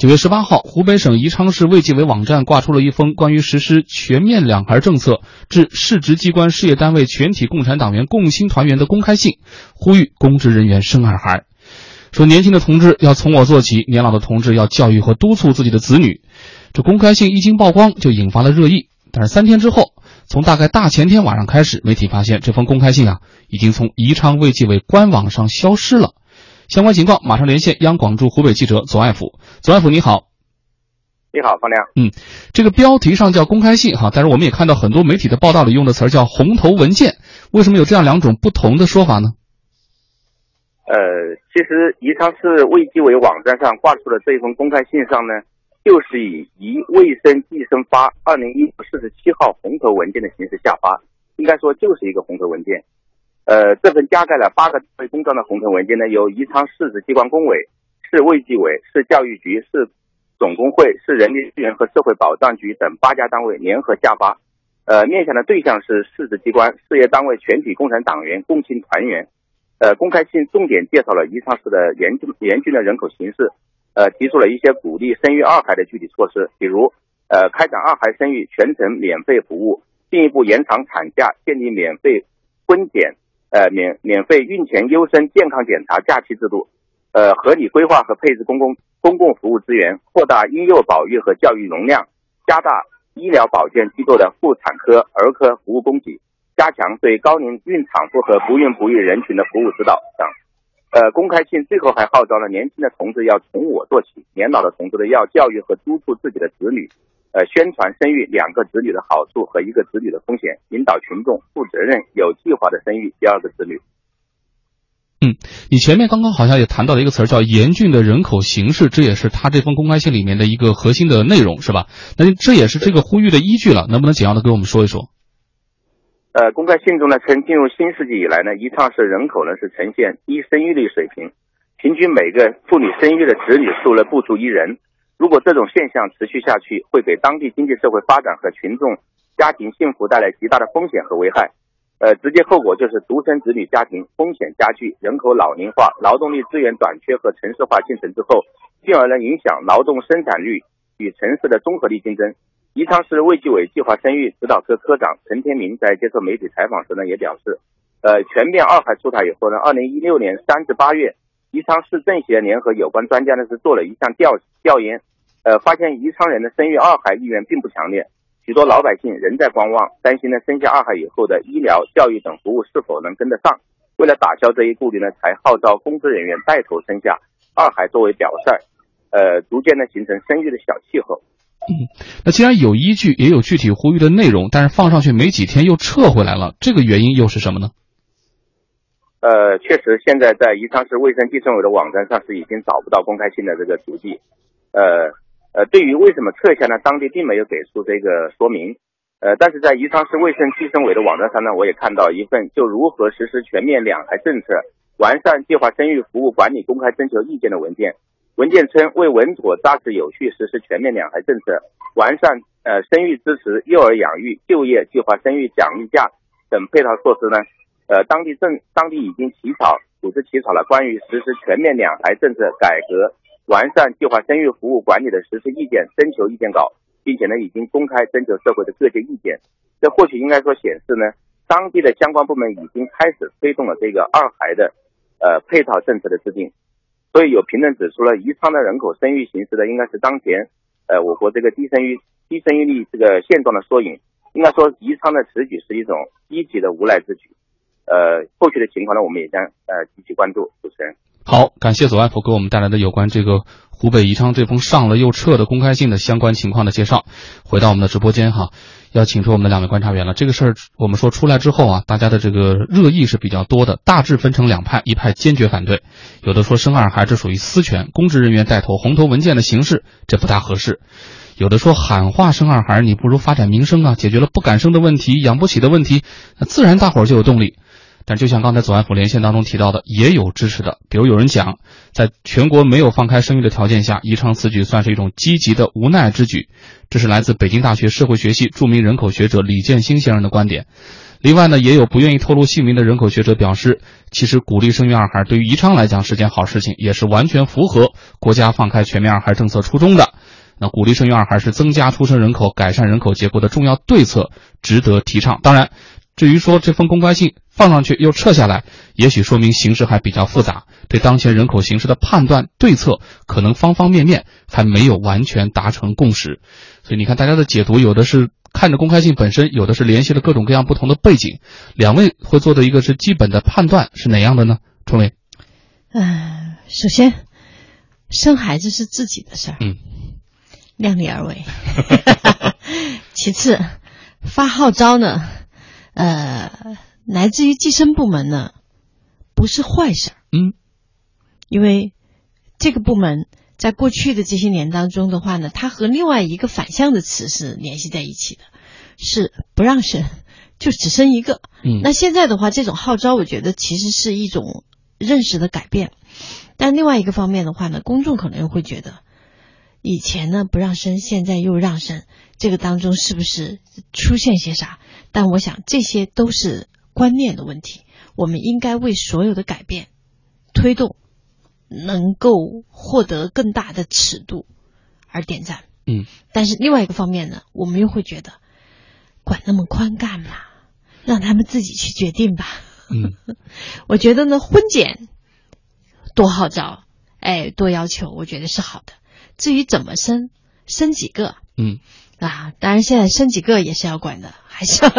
[0.00, 9.34] 九月十八号，湖北省宜昌市卫计委网站挂出了一封关于实施全面两孩政策致市直机关、事业单位全体共产党员共青团员的公开信，
[9.74, 11.44] 呼吁公职人员生二孩。
[12.12, 16.22] 说年轻的同志要从我做起，年老的同志要教育和督促自己的子女。
[16.72, 18.88] 这公开信一经曝光，就引发了热议。
[19.12, 19.92] 但是三天之后，
[20.26, 26.14] 从大概大前天晚上开始，媒体发现这封公开信啊，已经从宜昌卫计委官网上消失了。
[26.70, 29.34] 相关情况，马上连线央广驻湖北记者左爱甫。
[29.60, 30.30] 左爱甫，你好。
[31.32, 31.82] 你好，方亮。
[31.96, 32.14] 嗯，
[32.54, 37.18] 这个标题上叫公开信哈，但是我们也看到很多媒体的报道里用的词儿叫红头文件，
[37.50, 39.34] 为什么有这样两种不同的说法呢？
[40.86, 40.94] 呃，
[41.50, 45.42] 其实宜昌市卫计委网站上挂出的这一封公开信上呢，
[45.82, 51.02] 就是以宜卫生计生发二零一四十七号红头文件的形式下发，
[51.34, 52.86] 应该说就是一个红头文件。
[53.50, 57.66] 呃，这份加盖了八个单公章的红头文件呢，由宜昌市直机关工委、
[58.08, 59.90] 市卫计委、市教育局、市
[60.38, 64.38] 总工会、市人力资源和社会保障局等八家单位联合下发。
[64.84, 69.26] 呃，面向的对象是市直机关、事业单位全体共产党员、共青团员。
[69.80, 73.50] 呃，公开信重点介绍了宜昌市的严峻严峻的人口形势，
[73.94, 76.92] 呃，提出了一些鼓励生育二孩的具体措施，比如，
[77.26, 82.26] 呃，开展二孩生育全程免费服务，进一步延长产假，建立免费
[82.68, 83.16] 婚检，
[83.50, 86.68] 呃，免免费孕前优生健康检查假期制度，
[87.12, 92.08] 呃，合理规划和配置公共公共服务资源，扩大婴幼保育和教育容量，
[92.46, 92.84] 加大
[93.14, 96.20] 医疗保健机构的妇产科、儿科服务供给。
[96.56, 100.28] 加强对高龄孕产妇和不孕不育人群的服务指导等。
[100.92, 106.90] 呃，公开信最后还号召了年轻的同志要从我做起，年老的同志呢要教育和督促自己的子女，
[107.32, 113.78] 呃，宣传生育两个子女的好处和一个子女的风险，引导群众负责任、有计划的生育第二个子女。
[115.22, 115.36] 嗯，
[115.70, 121.86] 你前面刚刚好像也谈到了一个词儿叫严峻的人口形势，这也是他这封公开信里面的一个核心的内容，是吧？
[122.18, 125.12] 那这也是这个呼吁的依据了，能不能简要的给我们说一说？
[126.32, 131.30] 呃，公开信中呢称，进入新世纪以来呢，宜昌市人口呢是呈现低生育率水平，
[131.76, 134.82] 平均每个妇女生育的子女数呢不足一人。
[135.20, 138.96] 如果这种现象持续下去，会给当地经济社会发展和群众
[139.36, 141.52] 家庭幸福带来极大的风险和危害。
[141.98, 148.46] 呃，直接后果就是独生子女家庭风险加剧，人口老龄化、劳动力资源短缺和城市化进程之后，
[148.82, 150.64] 进而呢影响劳动生产率
[150.96, 152.32] 与城市的综合力竞争。
[152.72, 157.60] 宜昌市卫计委计划生育指导科科长陈天明在接受媒体采访时呢，也表示，
[158.00, 161.14] 呃，全面二孩出台以后呢，二零一六年三至八月，
[161.50, 165.02] 宜昌市政协联合有关专家呢是做了一项调调研，
[165.42, 168.08] 呃，发现宜昌人的生育二孩意愿并不强烈，
[168.44, 173.60] 许多老百姓仍在观望，担心呢生下二孩以后的医疗、教育等服务是否能跟得上。
[173.96, 177.20] 为了打消这一顾虑呢，才号召公职人员带头生下
[177.54, 178.64] 二孩作为表率，
[179.10, 181.22] 呃，逐渐的形成生育的小气候。
[181.68, 181.88] 嗯，
[182.24, 187.68] 那既然有依据，也有具体呼吁的内容，但是放上去没几天又撤回来了，这个原因又是什么呢？
[189.20, 194.20] 呃，确实，现在在宜昌市卫生计生委的网站上是已经找不到公开信的这个足迹。
[194.72, 195.12] 呃
[195.52, 196.78] 呃，对于为什么撤销呢？
[196.78, 198.76] 当地并没有给出这个说明。
[199.20, 204.54] 呃，但是在宜昌市卫生计生委的网站上呢，我也看到一份就如何实施全面两孩政策、
[204.96, 207.96] 完善计划生育服务管理公开征求意见的文件。
[208.36, 211.60] 文件称，为稳妥扎实有序实施全面两孩政策，
[211.94, 216.08] 完善呃生育支持、幼儿养育、就业、计划生育奖励假
[216.48, 217.36] 等配套措施呢，
[217.88, 223.12] 呃，当地政当地已经起草组织起草了关于实施全面两孩政策改革、
[223.50, 226.72] 完善计划生育服务管理的实施意见征求意见稿，
[227.02, 229.40] 并且呢，已经公开征求社会的各界意见。
[229.80, 231.10] 这或许应该说显示呢，
[231.48, 234.72] 当地的相关部门已经开始推动了这个二孩的
[235.18, 236.52] 呃配套政策的制定。
[237.12, 240.48] 所以有评论指出了，宜昌的人口生育形势呢，应该是当前，
[240.86, 243.98] 呃，我国这个低生育、低生育率这个现状的缩影。
[244.32, 247.30] 应该说，宜昌的此举是一种积极的无奈之举。
[247.86, 250.52] 呃，后续的情况呢，我们也将呃积极关注。
[250.62, 250.94] 主持人，
[251.24, 257.04] 好，感谢左外婆给我们带来的有关这个湖北宜昌这封上了又撤的公开信的相关情况的介绍。
[257.44, 258.50] 回到我们的直播间哈。
[258.92, 260.14] 要请出我们的两位观察员了。
[260.14, 265.84] 这个事儿我们说出来之后啊，大家的这个热议是比较多的，大致分成两派，一派坚决反对，
[266.24, 270.80] 有的说生二孩这属于私权，公职人员带头红头文件的形式，这不大合适；
[271.36, 276.02] 有的说喊话生二孩，你不如发展民生啊，解决了不敢生的问题、养不起的问题，
[276.40, 277.58] 那自然大伙儿就有动力。
[278.04, 281.58] 但就像刚才左岸府连线当中提到的，也有支持的，比如有人讲，
[281.92, 286.48] 在全国没有放开生育的条件下，宜昌此举算是一种积极的无奈之举。
[286.88, 290.66] 这是来自北京大学社会学系著名人口学者李建新先生的观点。
[291.20, 293.80] 另外呢，也有不愿意透露姓名的人口学者表示，
[294.10, 300.14] 其实鼓励生育二孩对于宜昌来讲是件好事情，也是完全符合国家放开全面二孩政策初衷的。
[300.58, 304.30] 那鼓励生育二孩是增加出生人口、改善人口结构的重要对策，
[304.62, 305.40] 值得提倡。
[305.42, 305.70] 当然，
[306.20, 308.64] 至于说这封公开信放上去又撤下来，
[308.94, 316.42] 也许说明形势还比较复杂，对当前人口形势的判断对策可能方方面面还没有完全达成共识。
[316.82, 321.38] 所以你看，大家的解读有的是看着公开信本身，有的是联系了各种各样不同的背景。
[321.74, 324.58] 两位会做的一个是基本的判断是哪样的呢？
[324.84, 325.14] 春伟，
[325.94, 327.14] 嗯，首先，
[328.10, 329.78] 生孩子是自己的事儿，嗯，
[330.76, 331.44] 量力而为。
[333.14, 333.58] 其次，
[334.20, 335.26] 发号召呢，
[335.94, 336.50] 呃，
[337.04, 338.52] 来自于计生部门呢，
[339.34, 340.54] 不是坏事儿，嗯，
[341.48, 341.92] 因为
[342.58, 343.26] 这个部门
[343.56, 348.42] 在过去的这些年当中的话呢，它和另外一个反向的词是联系在一起的，
[348.96, 350.04] 是不让生，
[350.58, 351.40] 就只生一个。
[351.62, 354.64] 嗯那现在的话，这种号召，我觉得其实是一种
[354.98, 355.92] 认识的改变。
[356.56, 359.00] 但另外一个方面的话呢，公众可能又会觉得，
[359.82, 362.04] 以前呢不让生，现在又让生，
[362.36, 363.60] 这个当中是不是
[363.92, 364.78] 出现些啥？
[365.12, 367.82] 但我想这些都是观念的问题，
[368.14, 369.88] 我们应该为所有的改变
[370.52, 370.96] 推动
[371.68, 372.32] 能够
[372.68, 374.46] 获得更大的尺度
[375.08, 375.64] 而点赞。
[375.86, 378.32] 嗯，但是另外一个方面呢，我们又会觉得
[379.24, 380.30] 管那么宽干嘛？
[381.04, 382.46] 让他们自己去决定吧。
[382.90, 383.14] 嗯，
[383.88, 385.08] 我觉得呢，婚检
[386.14, 386.84] 多号召，
[387.18, 388.92] 哎，多要求，我觉得是好的。
[389.40, 390.28] 至于怎么生，
[390.66, 391.78] 生几个嗯
[392.18, 392.52] 啊？
[392.60, 394.92] 当然，现在生几个也是要管的，还是要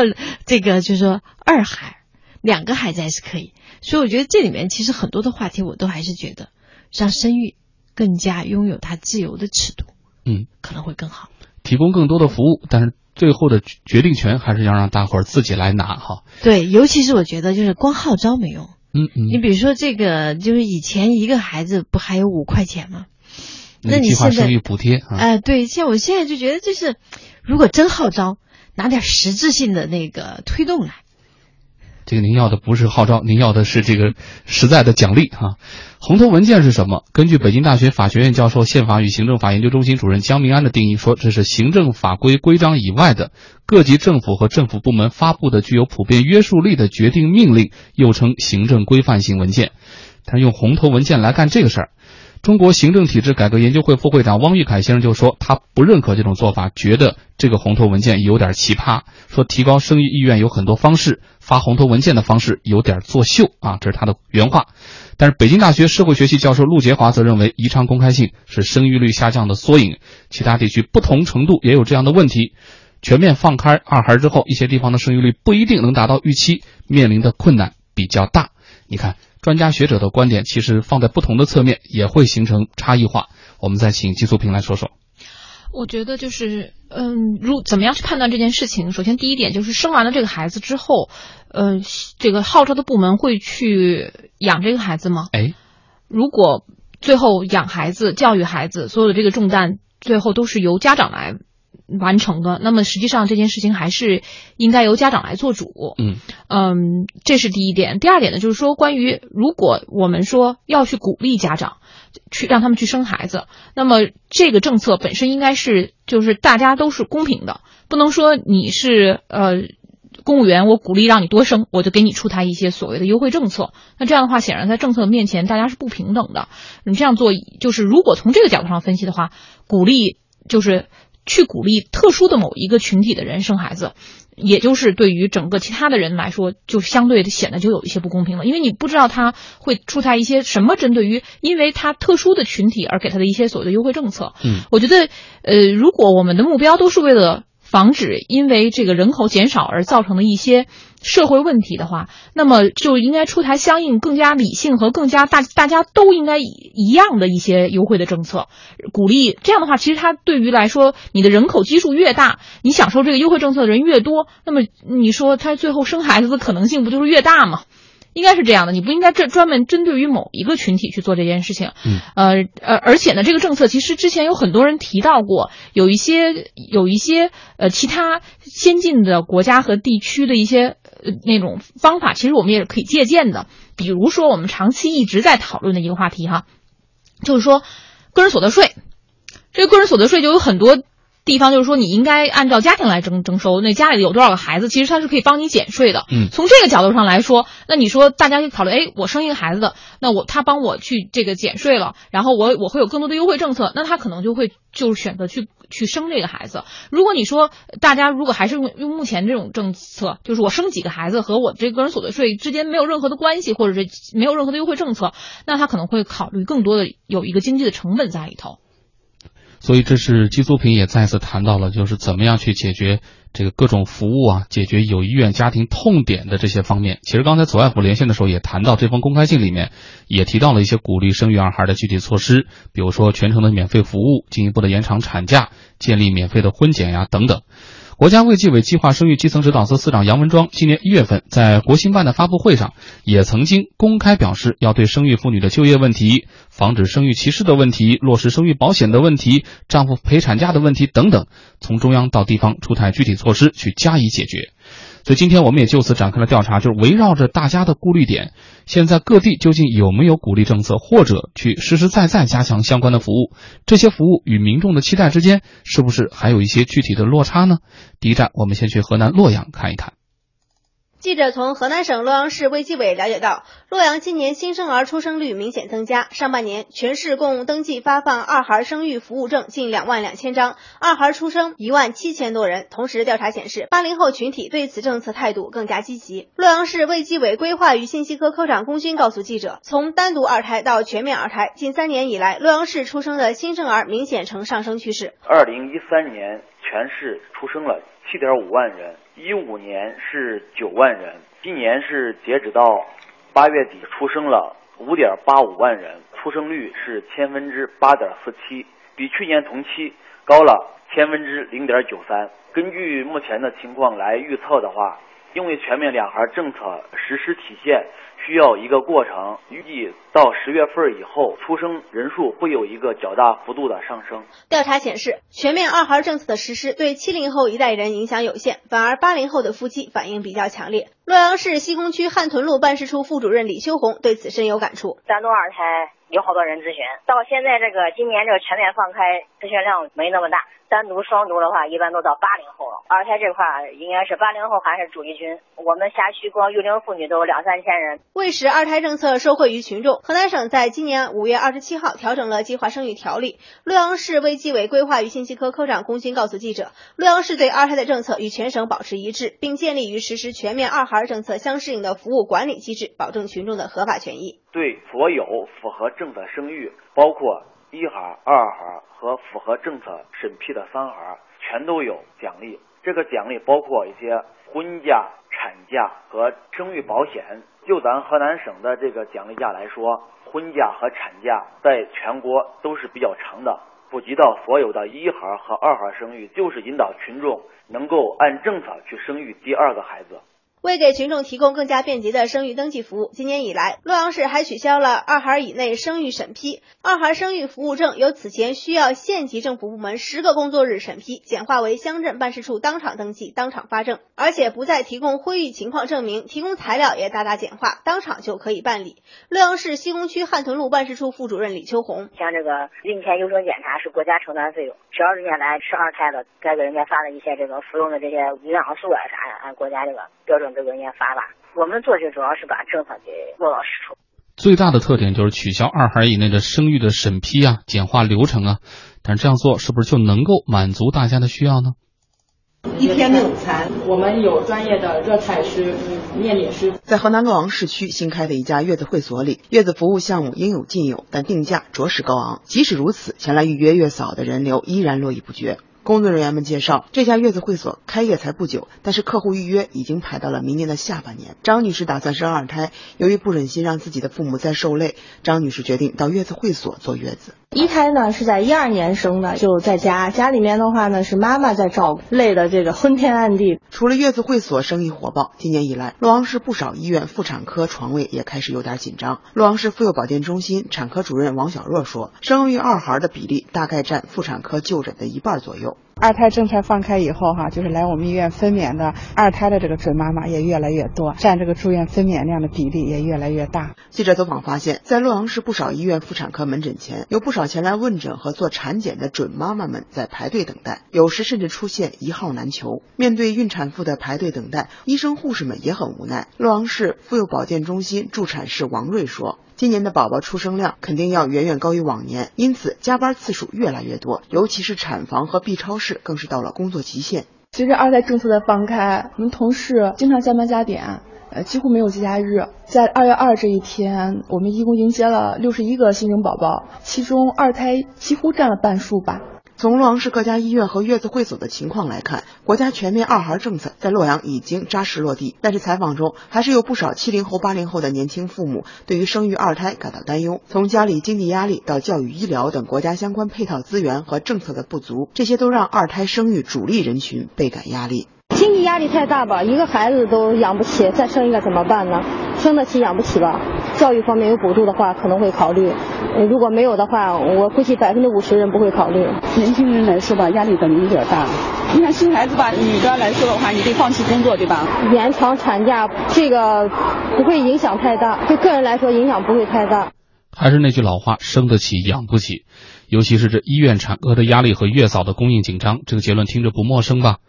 [0.47, 1.97] 这个，就是说二孩、
[2.41, 3.53] 两个孩子还是可以。
[3.81, 6.49] 所以我觉得这里面其实很多的话题，我都还是觉得
[6.91, 7.55] 让生育
[7.93, 9.85] 更加拥有它自由的尺度，
[10.25, 11.29] 嗯，可能会更好。
[11.61, 16.23] 提供更多的服务，但是最后的决定权还是要让大伙儿自己来拿哈。
[16.41, 18.69] 对，尤其是我觉得就是光号召没用。
[18.93, 23.05] 嗯嗯，你比如说这个，就是以前一个孩子不还有五块钱吗？
[23.83, 26.95] 那你计划生育补贴啊，哎、对，像我现在就觉得，就是
[27.43, 28.37] 如果真号召，
[28.75, 30.93] 拿点实质性的那个推动来。
[32.05, 34.13] 这个您要的不是号召，您要的是这个
[34.45, 35.55] 实在的奖励哈。
[35.99, 37.05] 红头文件是什么？
[37.13, 43.31] 根据北京大学法学院教授、宪法与行政法研究中心主任江明安的定义说，这是行政法规规章以外的
[43.65, 49.71] 各级政府和政府部门发布的具有普遍约束力的决定命令，又称行政规范性文件。
[50.25, 51.89] 他用红头文件来干这个事儿，
[52.41, 64.65] 中国行政体制改革研究会副会长汪玉凯先生就说，他不认可这种做法，觉得这个红头文件有点奇葩，说提高生育意愿有很多方式，发红头文件的方式有点作秀啊，这是他的原话。
[65.17, 69.97] 但是北京大学社会学系教授陆杰华则认为，宜昌公开性是生育率下降的缩影，
[70.31, 72.53] 其他地区不同程度也有这样的问题。
[73.03, 78.49] 全面放开二孩之后，一些地方的生育率不一定能达到预期，面临的困难比较大。
[78.87, 83.27] 你看，专家学者的观点其实放在不同的侧面，也会形成差异化。
[83.59, 84.91] 我们再请季素平来说说。
[85.73, 88.91] 我觉得就是，嗯，如怎么样去判断这件事情？
[88.91, 91.09] 首先，第一点就是生完了这个孩子之后，
[91.47, 91.79] 呃，
[92.19, 95.27] 这个号召的部门会去养这个孩子吗？
[95.31, 95.53] 哎，
[96.09, 96.65] 如果
[96.99, 101.35] 最后养孩子、教育孩子，所有的这个重担最后都是由家长来
[101.99, 104.23] 完成的，那么实际上这件事情还是
[104.57, 105.95] 应该由家长来做主。
[105.97, 106.15] 嗯
[106.47, 107.99] 嗯，这是第一点。
[107.99, 111.77] 第二点呢，就是说关于如果我们说要去鼓励家长
[112.29, 113.45] 去让他们去生孩子，
[113.75, 113.97] 那么
[114.29, 119.63] 这个政策本身应该是就是大家都是公平的，不能说你是呃。
[120.23, 123.73] 公务员，我鼓励让你多生，我就给你出台一些所谓的优惠政策。
[123.97, 126.47] 那这样的话，显然在政策面前大家是不平等的。
[126.83, 129.31] 你这样做，就是如果从这个角度上分析的话，
[129.67, 130.17] 鼓励
[130.47, 130.85] 就是
[131.25, 133.93] 去鼓励特殊的某一个群体的人生孩子，
[134.35, 144.33] 也就是对于整个其他的人来说，就相对的显得就有一些不公平了，因为你不知道他会出台一些什么针对于因为他特殊的群体而给他的一些所谓的优惠政策。
[144.43, 145.09] 嗯，我觉得，
[145.43, 150.65] 呃，如果我们的目标都是为了防止因为这个人口减少而造成的一些
[151.01, 158.47] 社会问题的话，那么就应该出台相应更加理性和更加大大家都应该一样的一些优惠的政策，
[158.93, 167.61] 鼓励这样的话，其实它对于来说，你的人口基数越大，你享受这个优惠政策的人越多，那么你说他最后生孩子的可能性不就是越大吗？
[168.13, 171.71] 应该是这样的，你不应该这专门针对于某一个群体去做这件事情。
[171.85, 183.47] 嗯，呃呃，而且呢，这个政策其实之前有很多人提到过，有一些有一些呃其他先进的国家和地区的一些呃那种方法，其实我们也是可以借鉴的。
[183.77, 186.45] 比如说，我们长期一直在讨论的一个话题哈，
[187.23, 187.63] 就是说
[188.13, 188.75] 个人所得税。
[189.53, 190.77] 这个个人所得税就有很多
[191.31, 193.61] 地方就是说，你应该按照家庭来征征收。
[193.61, 196.03] 那家里有多少个孩子，其实他是可以帮你减税的。
[196.11, 206.65] 嗯，从这个角度上来说，那你说大家可以考虑，哎，我生一个孩子的，那我他帮我去这个减税了，然后我我会有更多的优惠政策，那他可能就会就选择去去生这个孩子。
[206.89, 215.13] 如果你说大家如果还是用用目前这种政策，就是我生几个孩子和我这个人所得税之间没有任何的关系，或者是没有任何的优惠政策，
[215.45, 218.57] 那他可能会考虑更多的有一个经济的成本在里头。
[219.61, 222.99] 所以，这是季苏平也再次谈到了，就是怎么样去解决
[223.31, 226.97] 这个各种服务啊，解决有意愿家庭痛点的这些方面。
[227.03, 229.71] 其实刚才左爱虎连线的时候也谈到，这封公开信里面
[230.07, 237.43] 也提到了一些鼓励生育二孩的具体措施，比如说全程的免费服务，进一步的延长产假，建立免费的婚检呀等等。
[238.01, 251.27] 国家卫计委计划生育基层指导司司长杨文庄今年一月份在国新办的发布会上，也曾经公开表示，要对生育妇女的就业问题、防止生育歧视的问题、落实生育保险的问题、丈夫陪产假的问题等等，
[251.59, 254.49] 从中央到地方出台具体措施去加以解决。
[255.03, 258.33] 所以今天我们也就此展开了调查，就是围绕着大家的顾虑点，
[258.65, 263.33] 现在各地究竟有没有鼓励政策，或者去实实在在加强相关的服务？
[263.65, 267.57] 这些服务与民众的期待之间，是不是还有一些具体的落差呢？
[267.99, 269.93] 第一站，我们先去河南洛阳看一看。
[271.01, 276.07] 记者从河南省洛阳市卫计委了解到，洛阳今年新生儿出生率明显增加。
[276.11, 282.67] 上半年，全市共登记发放二孩生育服务证近两万两千张，二孩出生一万七千多人。
[282.69, 286.29] 同时，调查显示，八零后群体对此政策态度更加积极。
[286.35, 295.15] 洛阳市卫计委规划与信息科科长龚军告诉记者，从单独二胎到全面二胎，近三年以来，洛阳市出生的新生儿明显呈上升趋势。
[295.27, 297.81] 二零一三年，全市出生了
[298.11, 298.93] 七点五万人。
[299.15, 302.85] 一五年是九万人，今年是截止到
[303.33, 308.65] 八月底出生了五点八五万人，出生率是千分之八点四七，
[308.97, 309.93] 比去年同期
[310.25, 312.29] 高了千分之零点九三。
[312.51, 314.99] 根据目前的情况来预测的话，
[315.33, 316.59] 因为全面两孩政策
[316.95, 317.85] 实施体现。
[318.23, 324.23] 需要一个过程，预计到十月份以后，出生人数会有一个较大幅度的上升。
[324.47, 330.85] 调查显示，全面二孩政策的实施对七零后一代人影响有限，反而八零后的夫妻反应比较强烈。
[331.03, 335.01] 洛阳市西工区汉屯路办事处副主任李秋红对此深有感触。
[335.07, 340.45] 单独二胎有好多人咨询，到现在这个今年这个全面放开，咨询量没那么大。
[340.71, 342.79] 单独、双独的话，一般都到八零后了。
[342.87, 345.37] 二胎这块应该是八零后还是主力军。
[345.57, 347.99] 我们辖区光育龄妇女都有两三千人。
[348.13, 353.37] 为使二胎政策受惠于群众，河南省在今年五月二十七号调整了计划生育条例。
[353.65, 364.39] 洛阳市卫计委规划与信息科科长龚军告诉记者，洛阳市对二胎的政策与全省保持一致，并建立与实施全面二孩政策相适应的服务管理机制，保证群众的合法权益。
[364.53, 365.25] 对所有
[365.61, 367.50] 符合政策生育，包括。
[367.71, 372.59] 一孩、二孩和符合政策审批的三孩，全都有奖励。
[372.83, 377.41] 这个奖励包括一些婚假、产假和生育保险。
[377.65, 383.59] 就咱河南省的这个奖励假来说，婚假和产假在全国都是比较长的，
[383.89, 390.19] 普及到所有的一孩和二孩生育，就是引导群众能够按政策去生育第二个孩子。
[390.61, 396.61] 为给群众提供更加便捷的生育登记服务，今年以来，洛阳市还取消了二孩以内生育审批。
[396.83, 409.01] 二孩生育服务证由此前需要县级政府部门十个工作日审批，简化为乡镇办事处当场登记、当场发证，而且不再提供婚育情况证明，提供材料也大大简化，当场就可以办理。
[409.29, 420.50] 洛阳市西工区汉屯路办事处副主任李秋红：像这个孕前优生检查是国家承担费用，只要人家来吃二胎的，该给人家发的一些这个服用的这些营养素啊啥的，按国家这个标准。
[420.53, 421.21] 都给人家发吧。
[421.55, 423.97] 我们做就主要是把政策给落到实处。
[424.37, 428.57] 最大的特点就是取消二孩以内的生育的审批啊，简化流程啊。
[429.03, 431.73] 但是这样做是不是就能够满足大家的需要呢？
[432.77, 435.73] 一天的午餐，我们有专业的热菜师、
[436.15, 436.71] 面点师。
[436.83, 442.41] 在河南洛阳市区新开的一家月子会所里，月子服务项目应有尽有，但定价着实高昂。
[442.43, 445.57] 即使如此，前来预约月嫂的人流依然络绎不绝。
[445.83, 451.35] 工作人员们介绍，这家月子会所开业才不久，但是客户预约已经排到了明年的下半年。
[451.41, 457.33] 张女士打算生二胎，由于不忍心让自己的父母再受累，张女士决定到月子会所坐月子。
[457.53, 463.59] 一胎呢是在一二年生的，就在家，家里面的话呢是妈妈在照顾，累的这个昏天暗地。
[463.69, 469.19] 除了月子会所生意火爆，今年以来，洛阳市不少医院妇产科床位也开始有点紧张。
[469.33, 475.75] 洛阳市妇幼保健中心产科主任王小若说，生育二孩的比例大概占妇产科就诊的一半左右。
[476.01, 483.75] 二胎政策放开以后哈，就是来我们医院分娩的二胎的这个准妈妈也越来越多，占这个住院分娩量的比例也越来越大。
[483.91, 492.81] 记者走访发现，在洛阳市不少医院妇产科门诊前，有不少前来问诊和做产检的准妈妈们在排队等待，有时甚至出现一号难求。
[492.95, 496.27] 面对孕产妇的排队等待，医生护士们也很无奈。
[496.37, 499.37] 洛阳市妇幼保健中心助产士王瑞说。
[499.61, 507.25] 今年的宝宝出生量肯定要远远高于往年，因此加班次数越来越多，尤其是产房和 B 超室更是到了工作极限。
[507.51, 512.47] 随着二胎政策的放开，我们同事经常加班加点，呃，几乎没有节假日。
[512.65, 519.21] 在二月二这一天，我们一共迎接了六十一个新生宝宝，其中二胎几乎占了半数吧。
[519.61, 525.35] 从洛阳市各家医院和月子会所的情况来看，国家全面二孩政策在洛阳已经扎实落地。
[525.39, 530.41] 但是采访中还是有不少七零后、八零后的年轻父母对于生育二胎感到担忧。
[530.47, 538.07] 从家里经济压力到教育、医疗等国家相关配套资源和政策的不足，这些都让二胎生育主力人群倍感压力。
[538.35, 542.01] 经济压力太大吧，一个孩子都养不起，再生一个怎么办呢？
[542.39, 543.39] 生得起养不起吧？
[543.81, 545.71] 教育方面有补助的话，可能会考虑；
[546.29, 548.99] 如果没有的话，我估计百分之五十人不会考虑。
[549.35, 551.25] 年轻人来说吧，压力可能有点大。
[551.73, 554.67] 你看生孩子吧，女的来说的话，你得放弃工作，对吧？
[554.93, 556.69] 延长产假这个
[557.17, 559.91] 不会影响太大，对个人来说影响不会太大。
[560.37, 562.45] 还是那句老话，生得起养不起，
[562.91, 567.19] 尤其是这医院产科的压力和月嫂的供应紧张，这个结论听着不陌生吧？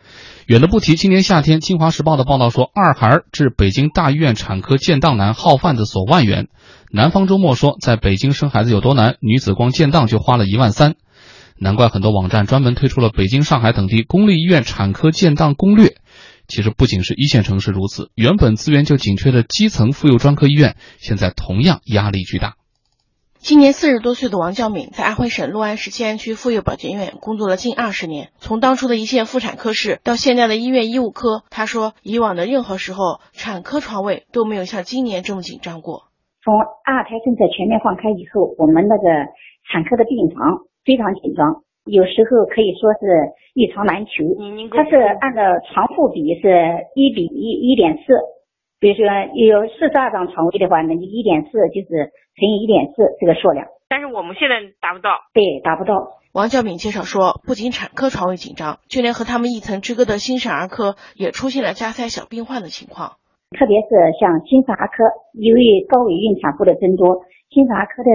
[0.48, 6.48] 远的不提，今年夏天，《京华时报》的报道说，二孩致北京大医院产科建档难，耗贩子索万元。
[6.90, 10.96] 南方周末说，在北京生孩子有多难，女子光建档就花了一万三。
[11.56, 15.94] 难怪很多网站专门推出了北京、上海等地公立医院产科建档攻略。
[16.48, 22.56] 其实不仅是一线城市如此，原本资源就紧缺的基层妇幼专科医院，现在同样压力巨大。
[23.42, 36.06] 今年四十多岁的王教敏在安徽省六安市静安区妇幼保健院工作了近二十年，从当初的一线妇产科室到现在的医院医务科，他说，以往的任何时候产科床位都没有像今年这么紧张过。
[36.46, 39.10] 从二胎政策全面放开以后，我们那个
[39.74, 44.22] 产科的病房非常紧张，有时候可以说是一床难求。
[44.70, 46.46] 它是按照床户比是
[46.94, 48.14] 一比一一点四。
[48.78, 49.02] 比如说
[49.34, 53.66] 有四十二张床位的话，那就一点四就是乘以一点四这个数量。
[53.88, 55.10] 但是我们现在达不到。
[55.34, 56.20] 对，达不到。
[56.32, 63.20] 王教敏介绍说，不仅产科床位紧张，就连和他们一层之隔的新生儿科也出现了加塞小病患的情况。
[63.52, 65.04] 特别是像新生儿科，
[65.36, 67.20] 由于高危孕产妇的增多，
[67.52, 68.10] 新生儿科的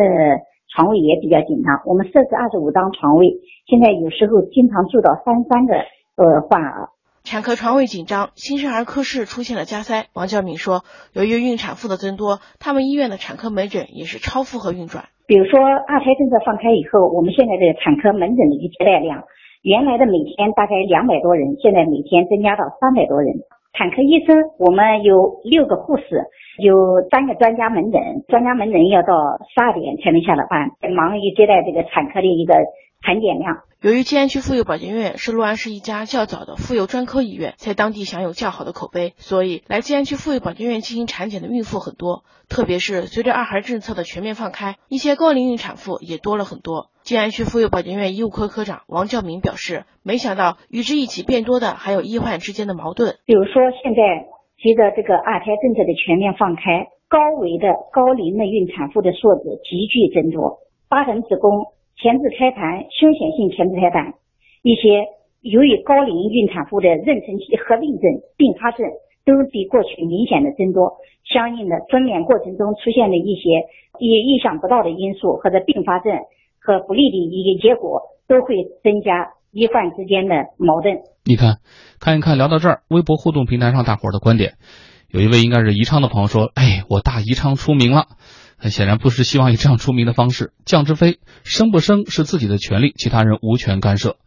[0.74, 1.78] 床位也比较紧张。
[1.86, 3.38] 我们设置二十五张床位，
[3.70, 5.78] 现在有时候经常住到三三个
[6.18, 6.90] 呃患儿。
[7.28, 10.08] 产科床位紧张，新生儿科室出现了加塞。
[10.16, 15.12] 王教敏说，由于孕产妇的增多，他们医院的产科门诊也是超负荷运转。
[15.28, 19.28] 比如说二胎政策放开以后，我们现在的产科门诊的一个接待量，
[19.60, 23.44] 原来的每天大概两百多人，现在每天增加到三百多人。
[23.76, 26.32] 产科医生我们有六个护士，
[26.64, 28.00] 有三个专家门诊，
[28.32, 32.56] 专家门诊要到十二点才能下了班，忙于接待这个产科的一个。
[33.02, 33.64] 产检量。
[33.80, 42.24] 由于静安区妇幼保健院是六安市一家较早的妇幼专科医院，在当地享有较好的口碑，所以来静安区妇幼保健院进行产检的孕妇很多。
[42.50, 46.90] 特别是随着二孩政策的全面放开，一些高龄孕产妇也多了很多。
[47.04, 53.18] 静安区妇幼保健院医务科科长王教明表示，没想到与之一起变多的还有医患之间的矛盾。
[53.26, 54.26] 比如说，现在
[54.58, 61.77] 随着这个二胎政策的全面放开，高危的高龄的孕产妇的数字急剧增多，八成子宫。
[61.98, 64.14] 前置胎盘、凶险性前置胎盘，
[64.62, 65.10] 一些
[65.42, 68.06] 由于高龄孕产妇的妊娠期合并症、
[68.38, 68.86] 并发症
[69.26, 73.66] 都比过去明显的增多，相应的分娩过程中出现的一些
[73.98, 76.14] 意意想不到的因素或者并发症
[76.62, 81.02] 和不利的一个结果，都会增加医患之间的矛盾。
[81.26, 81.58] 你看，
[82.00, 84.54] 看一看，聊到这儿，微博互动平台上大伙儿的观点，
[85.10, 88.06] 有一位应该是宜昌的朋友说：“哎，我大宜昌出名了。”
[88.58, 90.54] 很显然不是希望以这样出名的方式。
[90.66, 94.18] 降之非生不生是自己的权利，其他人无权干涉。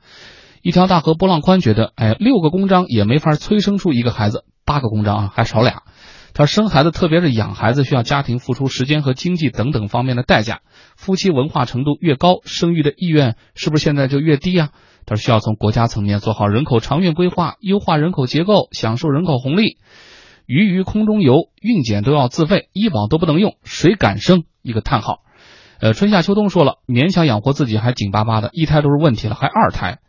[0.62, 5.82] 一条大河波浪宽觉得，哎，六个公章也没法催生出一个孩子，八个公章啊还少俩。
[6.32, 10.60] 他说生孩子，特别是养孩子，需要家庭付出时间和经济等等方面的代价。
[10.96, 14.68] 夫妻文化程度越高，生育的意愿是不是现在就越低呀？
[15.06, 19.78] 他说需要从国家层面做好人口长远规划，优化人口结构，享受人口红利。
[20.50, 24.42] 鱼鱼空中游，孕检都要自费，医保都不能用，谁敢生？
[24.62, 25.20] 一个叹号。
[25.78, 30.00] 呃，春夏秋冬说了，勉强养活自己还紧巴巴的，一胎都是问题了，还二胎。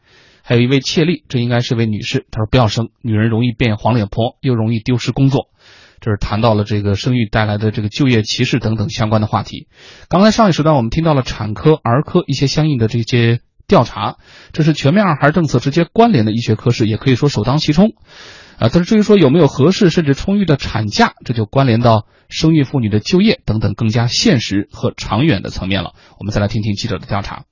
[0.42, 5.50] 还有一位切丽，这应该是位女士，她说不要生，女人容易变黄脸婆，又容易丢失工作。
[6.00, 9.68] 这是谈到了这个生育带来的这个就业歧视等等相关的话题。
[10.10, 13.42] 刚才上一时段我们听到了产科、儿科一些相应的这些。
[13.68, 14.18] 调查，
[14.52, 17.94] 这是全面二孩政策直接关联的医学科室，也可以说首当其冲。
[18.62, 25.94] 啊，但是至于说有没有合适甚至充裕的产假，这就关联到生育妇女的就业等等更加现实和长远的层面了。
[26.20, 27.46] 我们再来听听记者的调查。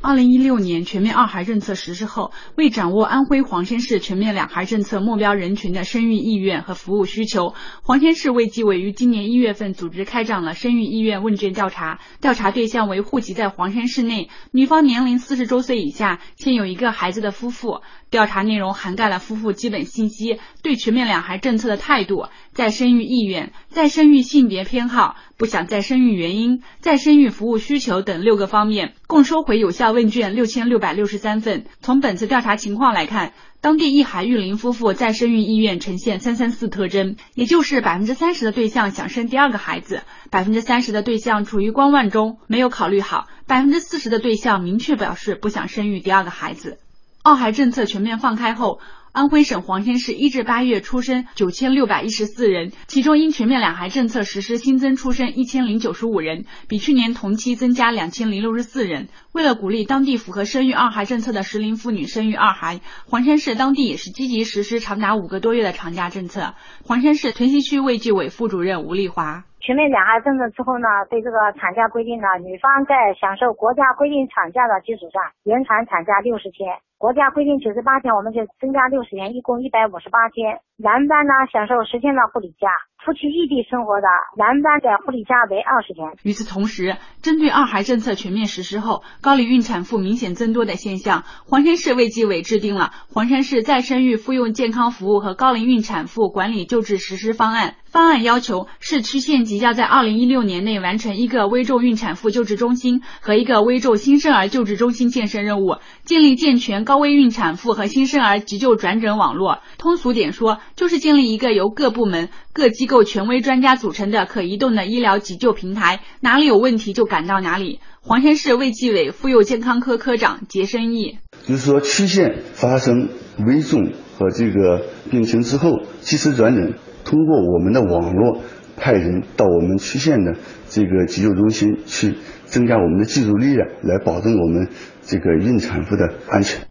[0.00, 12.00] 二零一六年全面二孩政策实施后，为掌握安徽黄山市全面两孩政策目标人群的生育意愿和服务需求，黄山市卫计委于今年一月份组织开展了生育意愿问卷调查。
[12.20, 17.80] 调查对象为户籍在黄山市内、女方年龄四十周岁以下、现有一个孩子的夫妇。
[18.14, 31.64] 调查内容涵盖了夫妇基本信息、对全面两孩政策的态度、再生育意愿、再生育性别偏好、不想再生育原因、再生育服务需求等六个方面，共收回有效问卷六千六百六十三份。
[31.80, 46.78] 从本次调查情况来看，当地一孩育龄夫妇再生育意愿呈现三三四特征，也就是百分之三十的对象想生第二个孩子，百分之三十的对象处于观望中，没有考虑好，百分之四十的对象明确表示不想生育第二个孩子。
[47.26, 59.08] 二孩政策全面放开后，安徽省黄山市一至八月出生九千六百一十四人，其中因全面两孩政策实施新增出生一千零九十五人，比去年同期增加两千零六十四人。
[59.32, 66.52] 为了鼓励当地符合生育二孩政策的适龄妇女生育二孩，黄山市当地也是积极实施长达五个多月的长假政策。
[66.86, 69.44] 黄山市屯溪区卫计委副主任吴丽华。
[69.64, 76.68] 全面两孩政策之后呢，对这个产假规定呢，女方在享受国家规定产假的基础上，延长产假六十天。
[76.98, 80.60] 国家规定九十八天，我们就增加六十天，一共一百五十八天。
[80.76, 82.68] 男班呢，享受十天的护理假。
[83.04, 86.08] 夫妻异地生活的，男班的护理假为二十天。
[86.22, 97.70] 与此同时，针对二孩政策全面实施后，高龄孕产妇明显增多的现象，黄山市卫计委制定了《黄山市再生育妇幼健康服务和高龄孕产妇管理救治实施方案》。
[97.84, 109.58] 方案要求，市区县级要在二零一六年内完成一个危重孕产妇救治中心和一个危重新生儿救治中心建设任务，建立健全高危孕产妇和新生儿急救转诊网络。
[109.78, 117.80] 通俗点说，就是建立一个由各部门、各机构权威专家组成的可移动的医疗急救平台，哪里有问题就赶到哪里。
[118.00, 123.08] 黄山市卫计委妇幼健康科科长杰生义，就是说，区县发生
[123.46, 126.74] 危重和这个病情之后，及时转诊。
[127.04, 128.40] 通过我们的网络
[128.76, 130.34] 派人到我们区县的
[130.68, 132.14] 这个急救中心去，
[132.46, 134.68] 增加我们的技术力量，来保证我们
[135.02, 136.66] 这个孕产妇的安全。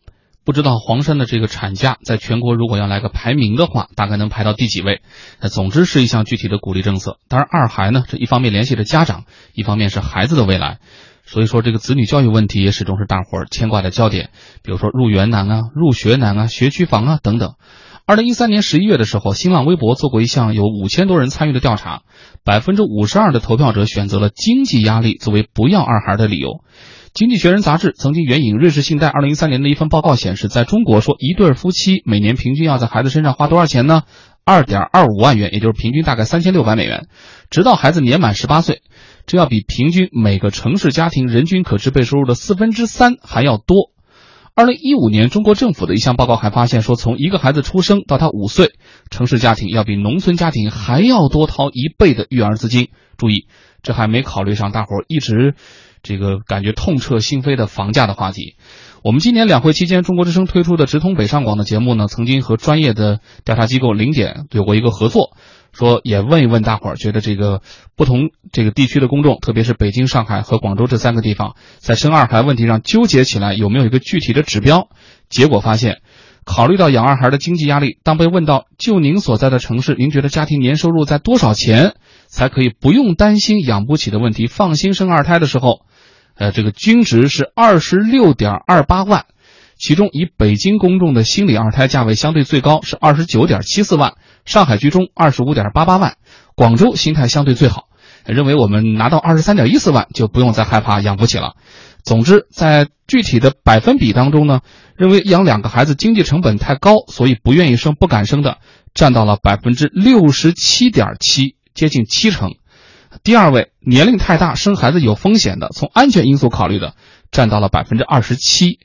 [0.45, 5.01] 不知道黄山的这个产假在全国如果要来个排名的话，大概能排到第几位？
[5.39, 7.17] 那总之是一项具体的鼓励政策。
[7.29, 10.79] 当然，二孩呢，这一方面联系着家长，一方面是孩子的未来。
[11.25, 14.31] 所以说，这个子女教育问题也始终是大伙儿牵挂的焦点。
[14.61, 17.53] 比如说入园难啊、入学难啊、学区房啊等等。
[18.05, 22.01] 二零一三年十一月的时候，新浪微博做过一项有五千多人参与的调查，
[22.43, 26.61] 百分之五十二的投票者选择了经济压力作为不要二孩的理由。
[27.13, 34.01] 经济学人杂志曾经援引瑞士信贷二零一三年的一份报告显示，在中国说一对夫妻每年平均要在孩子身上花多少钱呢？
[34.43, 37.05] 二点二五万元，也就是平均大概三千六百美元，
[37.51, 38.81] 直到孩子年满十八岁，
[39.27, 43.91] 这要比平均每个城市家庭人均可支配收入的四分之三还要多。
[44.55, 48.71] 二零一五年，中国政府的一项报告还发现说，从一个孩子出生到他五岁，
[49.11, 52.89] 城市家庭要比农村家庭还要多掏一倍的育儿资金。
[53.17, 53.45] 注意，
[53.83, 55.53] 这还没考虑上大伙一直
[56.03, 58.55] 这个感觉痛彻心扉的房价的话题。
[59.01, 65.35] 我们今年两会期间，中国之声推出的直通北上广的节目呢，曾经和专业的调查机构零点有过一个合作。
[65.73, 67.63] 说也问一问大伙儿，觉得这个
[67.95, 74.87] 不同这个地区的公众，特别是北京、上海和广州这三个地方，在生二孩问题上纠结起来有没有一个具体的指标？
[75.29, 76.01] 结果发现，
[76.45, 81.95] 考虑到养二孩的经济压力，当被问到就您所在的城市，您觉得家庭年收入在多少钱
[82.27, 85.81] 才可以不用担心养不起的问题，放心生二胎的时候，
[86.35, 89.25] 呃，这个均值是二十六点二八万。
[89.75, 94.13] 其中以北京公众的心理二胎价位相对最高，是二十九点七四万；
[94.45, 96.13] 上海居中二十五点八八万；
[96.55, 97.87] 广州心态相对最好，
[98.25, 101.55] 认为我们拿到二十三点一四万就不用再害怕养不起了。
[102.03, 104.61] 总之，在具体的百分比当中呢，
[104.95, 108.59] 认为养两个孩子经济成本太高，所以不愿意生、不敢生的，
[108.93, 112.51] 占到了百分之六十七点七，接近七成。
[113.23, 116.95] 第二位，年龄太大生孩子有风险的，从安全因素考虑的，
[117.31, 118.79] 占到了百分之二十七。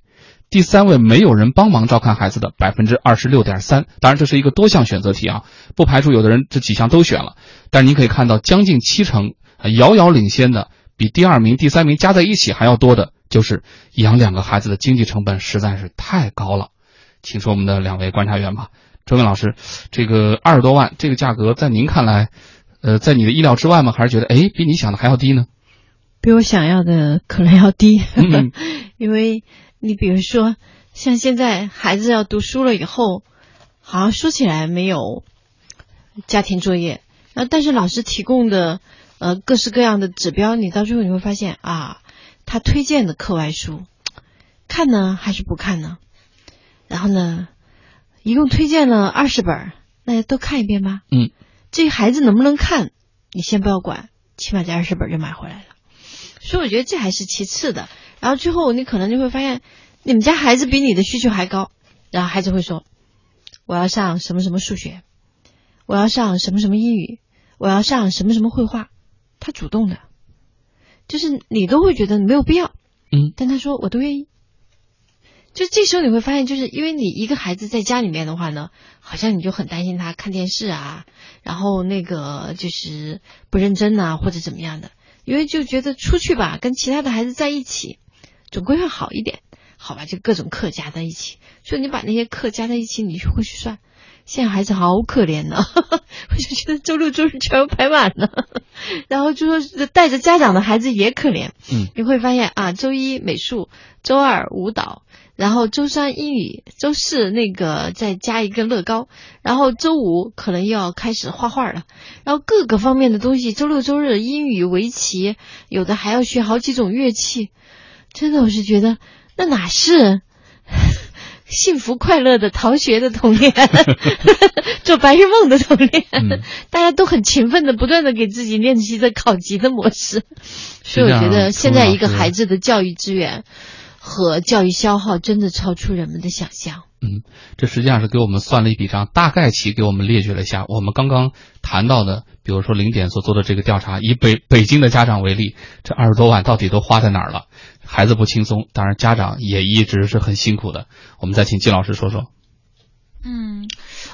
[0.50, 5.44] 第三位没有人帮忙照看孩子的百分之二十六点三，当然这是一个多项选择题啊，
[5.76, 7.36] 不排除有的人这几项都选了，
[7.70, 9.34] 但您可以看到将近七成，
[9.76, 13.62] 遥遥领先的，比第二名、第三名加在一起还要多的，就是
[13.92, 16.68] 养两个孩子的经济成本实在是太高了。
[17.22, 18.68] 请说我们的两位观察员吧，
[19.04, 19.54] 周文老师，
[19.90, 22.30] 这个二十多万这个价格在您看来，
[22.80, 23.92] 呃，在你的意料之外吗？
[23.92, 25.46] 还是觉得哎比你想的还要低呢？
[26.20, 28.00] 比我想要的可能要低，
[28.98, 29.44] 因为。
[29.80, 30.56] 你比如说，
[30.92, 33.22] 像现在孩子要读书了以后，
[33.78, 35.22] 好像说起来没有
[36.26, 37.00] 家庭作业，
[37.32, 38.80] 然后但是老师提供的
[39.20, 41.98] 呃各式各样的指标，你到最后你会发现啊，
[42.44, 43.84] 他推荐的课外书
[44.66, 45.98] 看呢还是不看呢？
[46.88, 47.46] 然后呢，
[48.24, 49.70] 一共推荐了二十本，
[50.02, 51.02] 那都看一遍吧。
[51.12, 51.30] 嗯，
[51.70, 52.90] 至于孩子能不能看，
[53.32, 55.64] 你先不要管，起码这二十本就买回来了。
[56.40, 57.88] 所以我觉得这还是其次的。
[58.20, 59.60] 然后最后你可能就会发现，
[60.02, 61.70] 你们家孩子比你的需求还高，
[62.10, 62.84] 然后孩子会说
[63.66, 65.02] ：“我要上什么什么数学，
[65.86, 67.20] 我要上什么什么英语，
[67.58, 68.88] 我要上什么什么绘画。”
[69.40, 69.98] 他主动的，
[71.06, 72.72] 就是你都会觉得没有必要。
[73.12, 74.26] 嗯，但他说我都愿意。
[75.58, 81.04] 就这时候你会发现，就是因为你一个孩子在家里面的话呢，好像你就很担心他看电视啊，
[81.42, 84.92] 然后那个就是不认真啊，或者怎么样的。
[85.24, 87.98] 因为就觉得出去吧，跟其他的孩子在一起，
[88.52, 89.40] 总归会好一点，
[89.76, 90.04] 好吧？
[90.04, 93.78] 就各种课加在一起，所以你把那些课加在一起，你就会去算。
[94.26, 95.56] 现在孩子好可怜呢，
[96.30, 98.46] 我就觉得周六周日全部排满了，
[99.08, 101.48] 然后就说带着家长的孩子也可怜。
[101.72, 103.68] 嗯，你会发现啊，周一美术，
[104.04, 105.02] 周二舞蹈。
[105.38, 109.06] 然后周三英语，周四那个再加一个乐高，
[109.40, 111.84] 然后周五可能又要开始画画了，
[112.24, 115.36] 然后各个方面的东西，周六周日英语、围棋，
[115.68, 117.50] 有的还要学好几种乐器，
[118.12, 118.98] 真的我是觉得
[119.36, 120.22] 那哪是
[121.46, 123.54] 幸福快乐的逃学的童年，
[124.82, 126.04] 做白日梦的童年，
[126.70, 130.24] 大家都很勤奋的不断的给自己练习着考级的模式，
[130.82, 133.44] 所以我觉得现在一个孩子的教育资源。
[133.98, 136.84] 和教育消耗真的超出人们的想象。
[137.00, 137.22] 嗯，
[137.56, 141.30] 这实际上是给我们算了一笔账，大概其给我们列举了一下我们刚刚
[141.62, 147.44] 谈到的，比如说零点所做的这个调查，以北北京的家长为例，这二十多万到底都花在哪儿了？
[147.84, 150.86] 孩子不轻松，当然家长也一直是很辛苦的。
[151.20, 152.32] 我们再请金老师说说。
[153.24, 153.68] 嗯，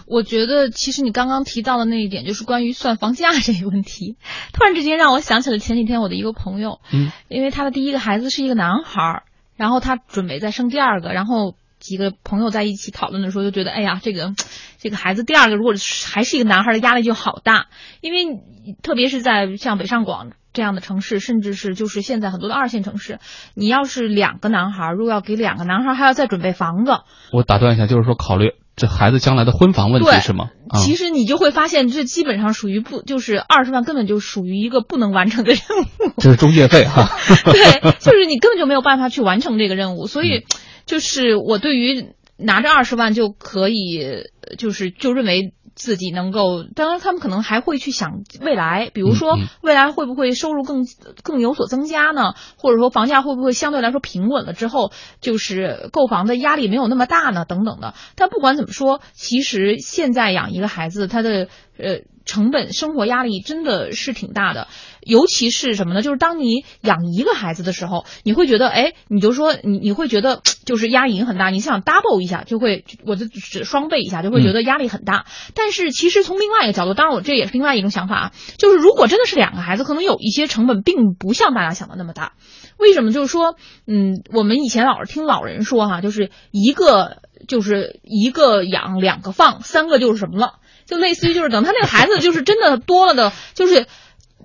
[0.07, 4.16] 我觉得其实你刚刚提到的那一点，就是关于算房价这个问题，
[4.53, 9.23] 突然之间让我想起了前几天我的一个朋友，嗯，因为他的第一个孩子是一个男孩儿。
[9.57, 14.33] 然后他准备再生第二个，然后几个朋友在一起讨论的时候，就觉得，哎呀，这个
[14.79, 15.75] 这个孩子第二个如果
[16.07, 17.67] 还是一个男孩儿的压力就好大，
[18.01, 18.40] 因为
[18.83, 23.19] 特别是在像北上广这样的城市，甚至是就是现在很多的二线城市，
[23.55, 26.93] 你要是两个男孩儿，如果要给两个男孩儿还要再准备房子，
[27.33, 28.55] 我打断一下，就是说考虑。
[28.76, 30.50] 这孩子将来的婚房问题是吗？
[30.84, 36.12] 其实你就会发现，这基本上属于不就是二十万根本就属于一个不能完成的任务。
[36.18, 37.10] 这是中介费哈。
[37.44, 40.44] 对，就是你根本就没有办法去完成这个任务，所以
[40.87, 44.24] 就是我对于拿着二十万就可以，
[44.58, 45.52] 就是就认为。
[45.74, 50.87] 自己能够，当然他们可能还会去想未来，比如说未来会不会收入更
[51.22, 52.34] 更有所增加呢？
[52.56, 57.44] 或者说房价会不会相对来说平稳了之后，就是购房的压力没有那么大呢？
[57.44, 57.94] 等等的。
[58.14, 62.02] 但不管怎么说，其实现在养一个孩子，他的呃。
[62.24, 64.68] 成本生活压力真的是挺大的，
[65.02, 66.02] 尤其是什么呢？
[66.02, 75.26] 就是当你养一个孩子的时候，你会觉得，哎，你就说你你会觉得 就是压力很大，你想 double 一下就会，我就只双倍一下就会觉得压力很大。
[75.54, 82.32] 但是其实从另外一个角度，当然我这也是另外一种想法啊，就是如果真的是两个孩子，可能有一些成本并不像大家想的那么大。
[82.78, 83.12] 为什么？
[83.12, 83.54] 就是说，
[83.87, 90.54] 嗯，我们以前老是听老人说哈，就是一个就是一个养两个放，三个就是什么了。
[90.87, 93.87] 就类似于就是等他那个孩子就是真的多了的，就是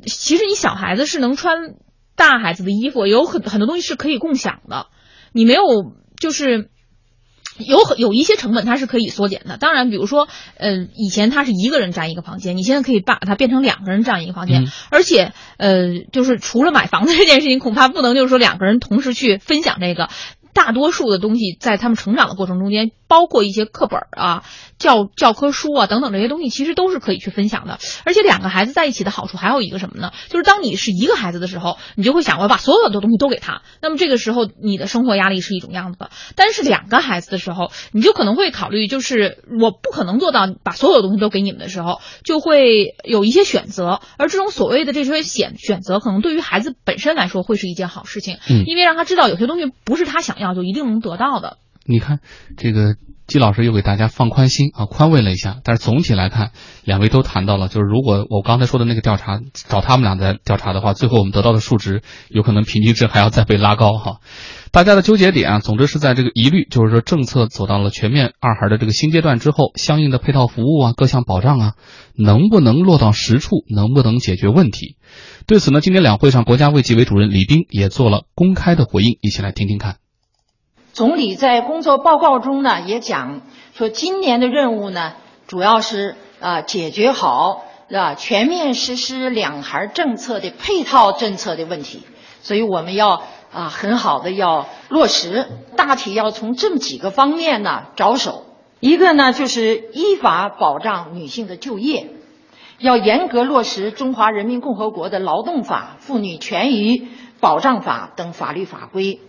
[0.06, 1.76] 其实你小孩子是能穿
[2.16, 4.88] 大孩子的衣服，有很很多东西是可以共享的。
[5.32, 5.62] 你没有
[6.20, 6.70] 就是
[7.58, 9.58] 有很有一些成本它是可以缩减的。
[9.58, 20.10] 当然，比如说，呃，以前他是一个人占一个房间，你现在可以把它变成两个人占一个房间，而且呃，就是除了买房子这件事情，恐怕不能就是说两个人同时去分享这个。
[20.52, 24.44] 大多数的东西在他们成长的过程中间，包括一些课本啊、
[24.80, 27.78] 教教科书啊等等这些东西，其实都是可以去分享的。
[28.06, 30.12] 而且两个孩子在一起的好处还有一个什么呢？
[30.30, 33.62] 就是当你是一个孩子的时候，你就会想我要把所有的东西都给他。
[33.80, 36.10] 那么这个时候你的生活压力是一种样子的。
[36.36, 44.02] 但是两个孩子的时候，你就可能会考虑，就是我不可能做到把所有东西都给你们的时候，就会有一些选择。
[44.18, 50.40] 而这种所谓的这些选选择，可能对于孩子本身来说会是一件好事情，嗯，因为让他知道有些东西不是他想。
[50.40, 51.58] 要就一定能得到的。
[51.86, 52.22] 你看，
[52.56, 52.96] 这个
[53.30, 55.62] 季老师又给大家放宽心啊，宽慰了一下。
[55.64, 56.52] 但是总体来看，
[56.84, 64.18] 两位都谈到了，就是如果我刚才说的那个调查找他们俩在调查的话，最后我们得到的数值有可能平均值还要再被拉高哈。
[64.72, 71.74] 大家的纠结点啊，总之是在这个疑虑，就是说政策走到了全面二孩的这个新阶段之后，相应的配套服务啊、各项保障啊，
[72.16, 74.98] 能不能落到实处，能不能解决问题？
[75.48, 79.98] 对此呢，今天两会上，国家卫计委主任李斌也做了公开的回应，一起来听听看。
[81.00, 83.40] 总理在工作报告中呢也讲
[83.74, 85.14] 说，今年的任务呢
[85.48, 92.04] 主要是啊解决好啊全面实施两孩政策的配套政策的问题，
[92.42, 98.44] 所以我们要啊很好的要落实，大体要从这么几个方面呢着手。
[98.82, 102.10] 一个呢就是依法保障女性的就业，
[102.78, 107.08] 要严格落实《中华人民共和国的劳动法》《妇女权益
[107.40, 109.22] 保障法》等法律法规。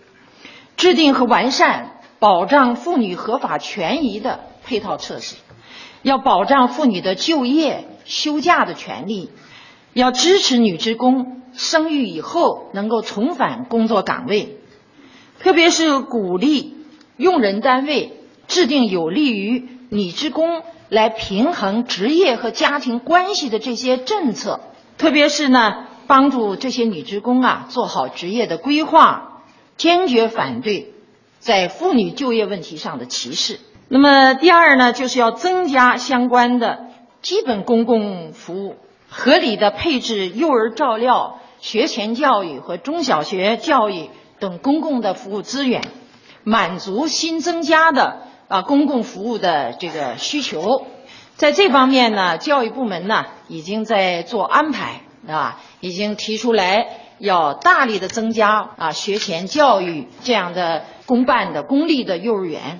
[0.81, 5.35] 制定和完善保障妇女合法权益的配套措施，
[6.01, 9.29] 要保障妇女的就业、休假的权利，
[9.93, 14.57] 要支持女职工生育以后能够重返工作岗位，
[15.37, 16.77] 特别是鼓励
[17.15, 18.17] 用人单位
[18.47, 24.61] 制定有利于女职工来平衡职业和家庭关系的这些政策，
[24.97, 29.27] 特别是呢，帮助这些女职工啊做好职业的规划。
[29.77, 30.93] 坚决反对
[31.39, 33.59] 在妇女就业问题上的歧视。
[33.87, 36.87] 那么，第二呢，就是要增加相关的
[37.21, 38.77] 基本公共服务，
[39.09, 45.81] 合理的配置幼儿照料、学前教育和中小学教育等公共的服务资源，
[46.43, 50.85] 满足新增加的啊公共服务的这个需求。
[51.35, 56.87] 在这方面呢，教育部门呢已经在做安排啊，已经提出来。
[57.21, 62.79] 要大力的增加啊学前教育这样的公办的公立的幼儿园，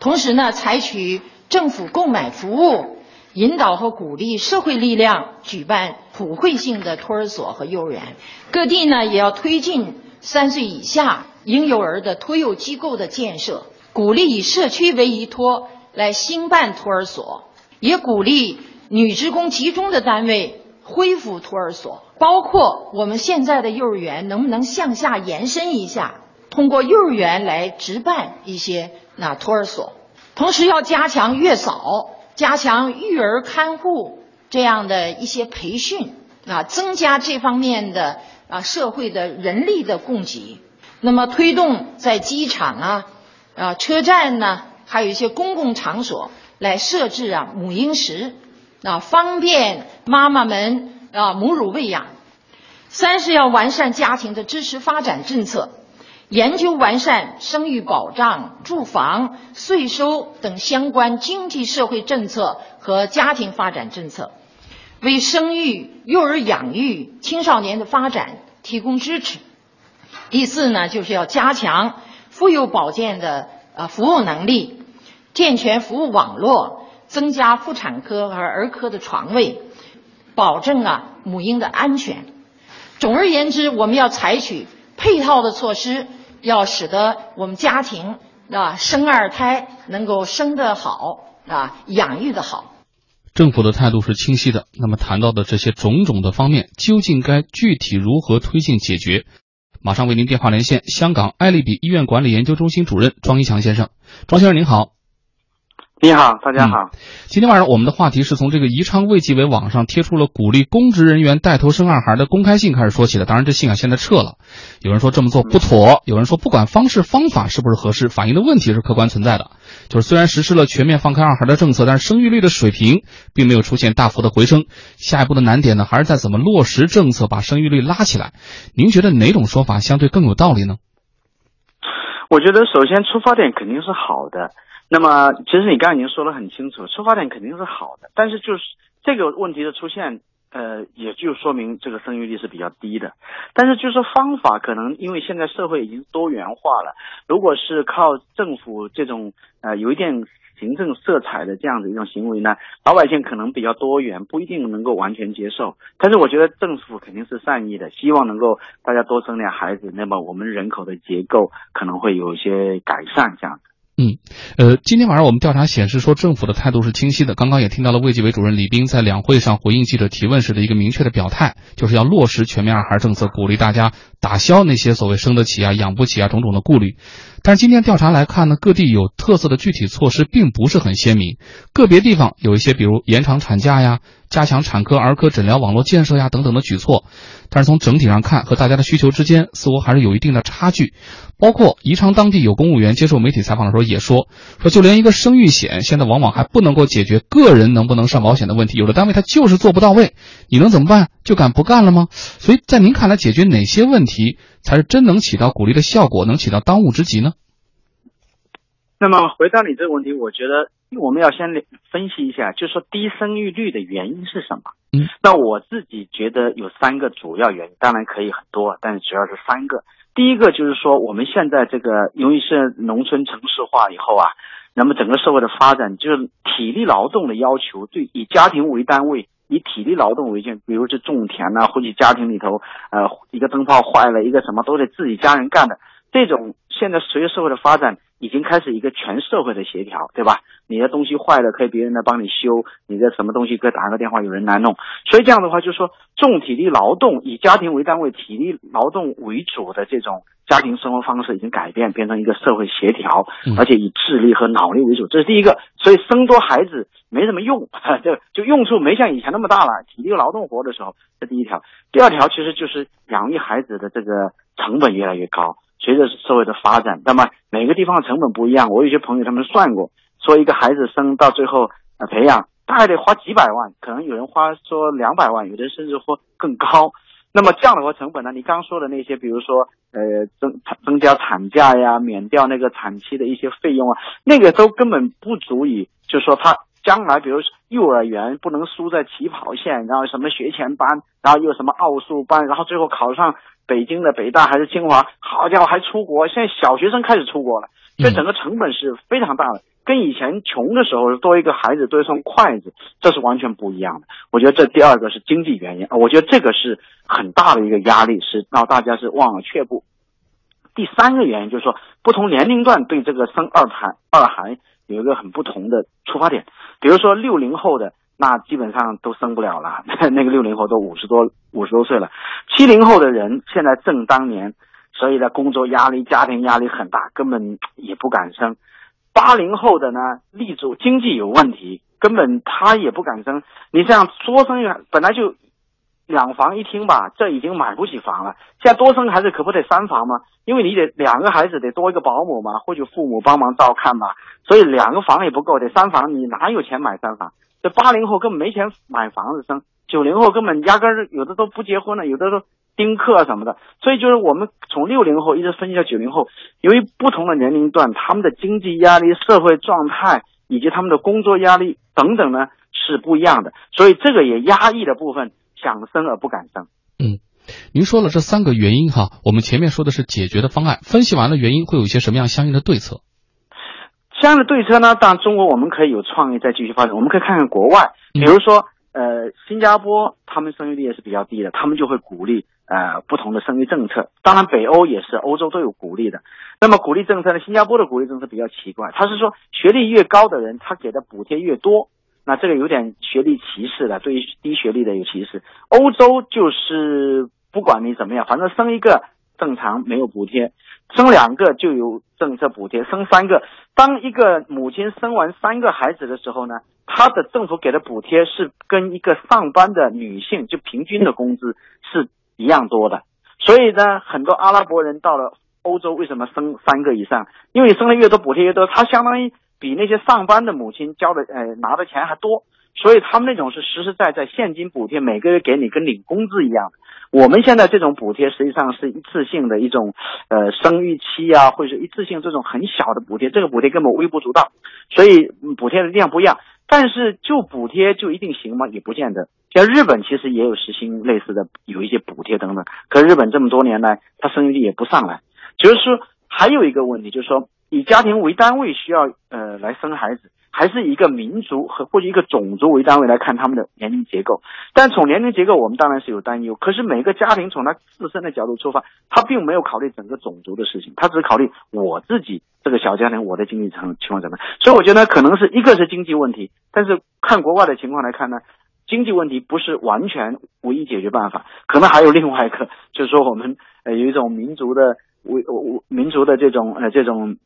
[0.00, 2.98] 同时呢，采取政府购买服务
[3.34, 8.16] 引导和鼓励社会力量举办普惠性的托儿所和幼儿园。
[8.50, 17.44] 各地呢也要推进三岁以下婴幼儿的托幼机构的建设，鼓励以社区为依托来兴办托儿所，
[17.78, 20.58] 也鼓励女职工集中的单位。
[20.84, 26.20] 恢复托儿所，包括我们现在的幼儿园，能不能向下延伸一下？
[26.50, 29.94] 通过幼儿园来直办一些那托儿所，
[30.36, 36.14] 同时要加强月嫂、加强育儿看护这样的一些培训
[36.46, 40.60] 啊，增加这方面的啊社会的人力的供给。
[41.00, 43.06] 那么，推动在机场啊、
[43.56, 46.30] 啊车站呢，还有一些公共场所
[46.60, 48.36] 来设置啊母婴室。
[48.84, 52.06] 啊，方便妈妈们啊母乳喂养。
[52.88, 55.70] 三是要完善家庭的支持发展政策，
[56.28, 64.30] 研究完善生育保障、住房、税收等相关经济社会政策和家庭发展政策，
[65.00, 69.38] 为生育、幼儿养育、青少年的发展提供支持。
[70.28, 74.82] 第四呢，就是要加强妇幼保健的呃服务能力，
[75.32, 76.80] 健全服务网络。
[77.08, 79.60] 增加妇产科和儿科的床位，
[80.34, 82.26] 保证啊母婴的安全。
[82.98, 84.66] 总而言之，我们要采取
[84.96, 86.06] 配套的措施，
[86.40, 88.16] 要使得我们家庭
[88.50, 92.74] 啊生二胎能够生得好啊，养育得好。
[93.34, 94.66] 政府的态度是清晰的。
[94.78, 99.24] 那么谈到的这些种种的方面，究竟该具体如何推进解决？
[99.80, 103.88] 马上为您电话连线香港爱丽比医院管理研究中心主任庄一强先生。
[104.28, 104.92] 庄先生您好。
[106.04, 106.90] 你好，大家好。
[107.28, 113.24] 今天晚上我们的话题是从这个宜昌卫计委网上贴出了鼓励公职人员带头生二孩的公开信开始说起的。
[113.24, 114.34] 当然，这信啊现在撤了。
[114.80, 119.52] 有人说这么做不妥，有人说不管方式方法是不是合适，反映的问题是客观存在的。
[119.88, 124.64] 就是虽然实施了全面放开二孩的政策，但是生育率的水平并没有出现大幅的回升。
[124.96, 128.32] 下一步的难点呢，还是在怎么落实政策，把生育率拉起来。
[128.74, 130.78] 您觉得哪种说法相对更有道理呢？
[132.32, 134.52] 我觉得首先出发点肯定是好的。
[134.88, 138.62] 那么，其实你刚才已经说得很清楚，出发点肯定是好的，但是就是
[139.02, 143.12] 这个问题的出现，呃，也就说明这个生育率是比较低的。
[143.52, 146.94] 但是就是方法可能因为现在社会已经多元化了，
[147.28, 150.24] 如果是靠政府这种呃有一点
[150.62, 155.76] 行政色彩的这样的一种行为呢，老百姓可能比较多元，不一定能够完全接受。
[155.98, 163.58] 但是我觉得政府肯定是善意的，希望能够大家多生点孩子，那么我们人口的结构可能会有一些改善这样。
[163.94, 164.16] 嗯，
[164.56, 167.34] 呃，今天晚上我们调查显示说，政府的态度是清晰的。
[167.34, 176.96] 刚刚也听到了卫计委主任李斌在两会上回应记者提问时的一个明确的表态，就是要落实全面二孩政策，鼓励大家打消那些所谓生得起啊、养不起啊种种的顾虑。
[177.42, 181.36] 但是今天调查来看呢，各地有特色的具体措施并不是很鲜明，
[181.74, 183.98] 个别地方有一些，比如延长产假呀。
[184.30, 187.04] 加强产科、儿科诊疗网络建设呀，等等的举措，
[187.54, 190.94] 但是从整体上看，和大家的需求之间似乎还是有一定的差距。
[191.38, 194.26] 包括宜昌当地有公务员接受媒体采访的时候也说，
[194.60, 200.14] 说就连一个生育险，现在往往还不能够解决个人能不能上保险的问题，有的单位他就是做不到位，
[200.48, 201.10] 你能怎么办？
[201.24, 202.08] 就敢不干了吗？
[202.10, 207.32] 所以在您看来，解决哪些问题才是真能起到鼓励的效果，能起到当务之急呢？
[208.98, 214.62] 那么回答你这个问题，我觉得我们要先分析一下，就是说低生育率的原因是什么？
[214.92, 219.84] 嗯，那我自己觉得有三个主要原因，当然可以很多，但是主要是三个。
[220.14, 224.28] 第一个就是说，我们现在这个由于是农村城市化以后啊，
[224.74, 235.78] 那么整个社会的发展，就是体力劳动的要求，对以家庭为单位，以体力劳动为先，比如是种田呐、或者家庭里头呃一个灯泡坏了，一个什么都得自己家人干的，
[236.12, 240.40] 这种现在随着社会的发展，已经开始一个全社会的协调，对吧？
[240.68, 244.76] 你的东西坏了，可以别人来帮你修；你的什么东西可以打个电话，有人来弄。
[245.10, 253.26] 所以这样的话，就是说重体力劳动，以家庭为单位、体力劳动为主的这种家庭生活方式已经改变，变成一个社会协调，
[253.58, 255.06] 而且以智力和脑力为主。
[255.08, 255.58] 这是第一个。
[255.76, 257.68] 所以生多孩子没什么用，
[258.02, 259.84] 就 就用处没像以前那么大了。
[259.88, 261.62] 体力劳动活的时候，这第一条。
[261.90, 268.68] 第二条其实就是养育孩子的这个成本越来越高，随着社会的发展，那么每个地方的成本不一样。
[268.70, 269.90] 我有些朋友他们算过。
[270.24, 276.92] 说一个孩子生到最后呃培养大概得花几百万，可能有人花说两百万，有的甚至说更高。
[277.34, 278.32] 那么这样的话成本呢？
[278.32, 293.34] 你刚说的那些，比如说呃增增加产假呀，免掉那个产期的一些费用啊，那个都根本不足以，就是说他将来比如幼儿园不能输在起跑线，然后什么学前班，然后又什么奥数班，然后最后考上
[293.66, 299.62] 北京的北大还是清华，好家伙还出国，现在小学生开始出国了，这整个成本是非常大的。
[299.84, 304.06] 跟以前穷的时候多一个孩子多一双筷子，这是完全不一样的。
[304.30, 309.84] 我觉得这第二个是经济原因啊，我觉得这个是很大的一个压力，是让大家是望而却步。
[310.74, 314.56] 第三个原因就是说，不同年龄段对这个生二胎二孩
[314.86, 316.46] 有一个很不同的出发点。
[316.80, 322.10] 比如说六零后的，那基本上都生不了了， 那个六零后都五十多五十多岁了。
[322.56, 324.54] 七零后的人现在正当年，
[324.94, 328.56] 所以呢工作压力、家庭压力很大，根本也不敢生。
[329.12, 329.98] 八零后的呢，
[330.30, 333.42] 立足经济有问题，根本他也不敢生。
[333.70, 335.34] 你这样多生一，本来就
[336.06, 338.36] 两房一厅吧，这已经买不起房了。
[338.62, 340.20] 现在多生孩子可不得三房吗？
[340.44, 344.08] 因为你得两个孩子得多一个保姆嘛，或者父母帮忙照看嘛。
[344.44, 346.14] 所以两个房也不够，得三房。
[346.14, 347.32] 你哪有钱买三房？
[347.62, 352.42] 这八零后根本没钱买房子生，九零后根本压根儿有的都不结婚了，有的都。
[352.76, 356.28] 丁克什么的，所以就是我们从六零后一直分析到九零后，
[356.60, 366.66] 由于不同的年龄段，他们的经济压力、社会状态以及他们的工作压力等等呢是不一样的，所以这个也压抑的部分，想生而不敢生。
[366.98, 367.20] 嗯，
[367.72, 373.00] 您说了这三个原因哈，我们前面说的是解决的方案，分析完了原因，会有一些什么样相应的对策？
[374.20, 382.46] 相应的对策呢，当然中国我们可以有创意再继续发展，我们可以看看国外，比如说呃新加坡，他们生育率也是比较低的，他们就会鼓励。
[382.64, 386.22] 呃，不同的生育政策，当然北欧也是，欧洲都有鼓励的。
[386.58, 387.40] 那么鼓励政策呢？
[387.40, 391.88] 新加坡的鼓励政策比较奇怪，他是说学历越高的人，他给的补贴越多。
[392.24, 395.42] 那这个有点学历歧视的，对于低学历的有歧视。
[395.68, 399.02] 欧洲就是不管你怎么样，反正生一个
[399.42, 400.52] 正常没有补贴，
[400.94, 403.42] 生两个就有政策补贴，生三个，
[403.74, 411.56] 当一个母亲生完三个孩子的时候呢，她的政府给的补贴是跟一个上班的女性就平均的工资
[411.92, 412.08] 是。
[412.38, 413.02] 一样多的，
[413.38, 417.28] 所以呢，很多阿拉伯人到了欧洲，为什么生三个以上？
[417.52, 422.42] 因为你生的越多，补贴越多，他相当于比那些上班的母亲交的呃拿的钱还多，
[422.74, 426.72] 所以他们那种是实实在在现金补贴，每个月给你跟领工资一样。
[427.10, 429.92] 我们现在这种补贴实际上是一次性的一种
[430.28, 434.52] 呃生育期啊，或者是一次性这种很小的补贴，这个补贴根本微不足道，
[434.88, 436.38] 所以补贴的量不一样。
[436.66, 438.66] 但是就补贴就一定行吗？
[438.66, 439.28] 也不见得。
[439.50, 442.64] 像日本其实也有实行类似的，有一些补贴等等。
[442.88, 445.20] 可日本这么多年来，它生育率也不上来。
[445.58, 450.30] 就是说，还有一个问题，就是说，以家庭为单位需要呃来生孩子。
[450.52, 454.42] 还是以一个民族和或者一个种族为单位来看他们的年龄结构，
[454.74, 456.54] 但从年龄结构我们当然是有担忧。
[456.54, 464.46] 可是每个家庭从他自身的角度出发，他并没有考虑整个种族的事情，他只考虑我自己这个小家庭我的经济情情况怎么样。
[464.60, 468.38] 所以我觉得可能是一个是经济问题，但是看国外的情况来看呢，
[468.86, 475.42] 经济问题不是完全唯一解决办法，可能还有另外一个，就是说我们呃有一种民族的为
[475.88, 477.36] 民族的这种呃这种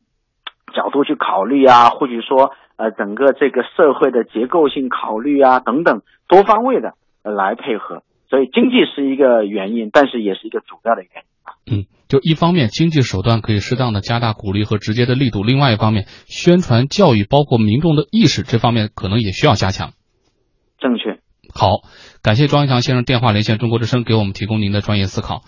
[0.73, 2.53] 角度去考虑啊，或者说。
[2.77, 6.93] 呃，整个这个社会的结构性考虑啊，等等，多方位的
[7.23, 11.23] 来配合，所以经济是一个原因，但是也是一个主要的原
[11.65, 11.79] 因。
[11.79, 19.93] 嗯，就一方面经济手段可以适当的加大鼓励和直接的力度，另外一方面宣传教育包括民众的意识这方面可能也需要加强。
[20.77, 21.19] 正确。
[21.51, 21.81] 好，
[22.27, 22.35] 感。
[22.35, 25.43] 谢庄一强先生电话连线中国之声，给我们提供您的专业思考。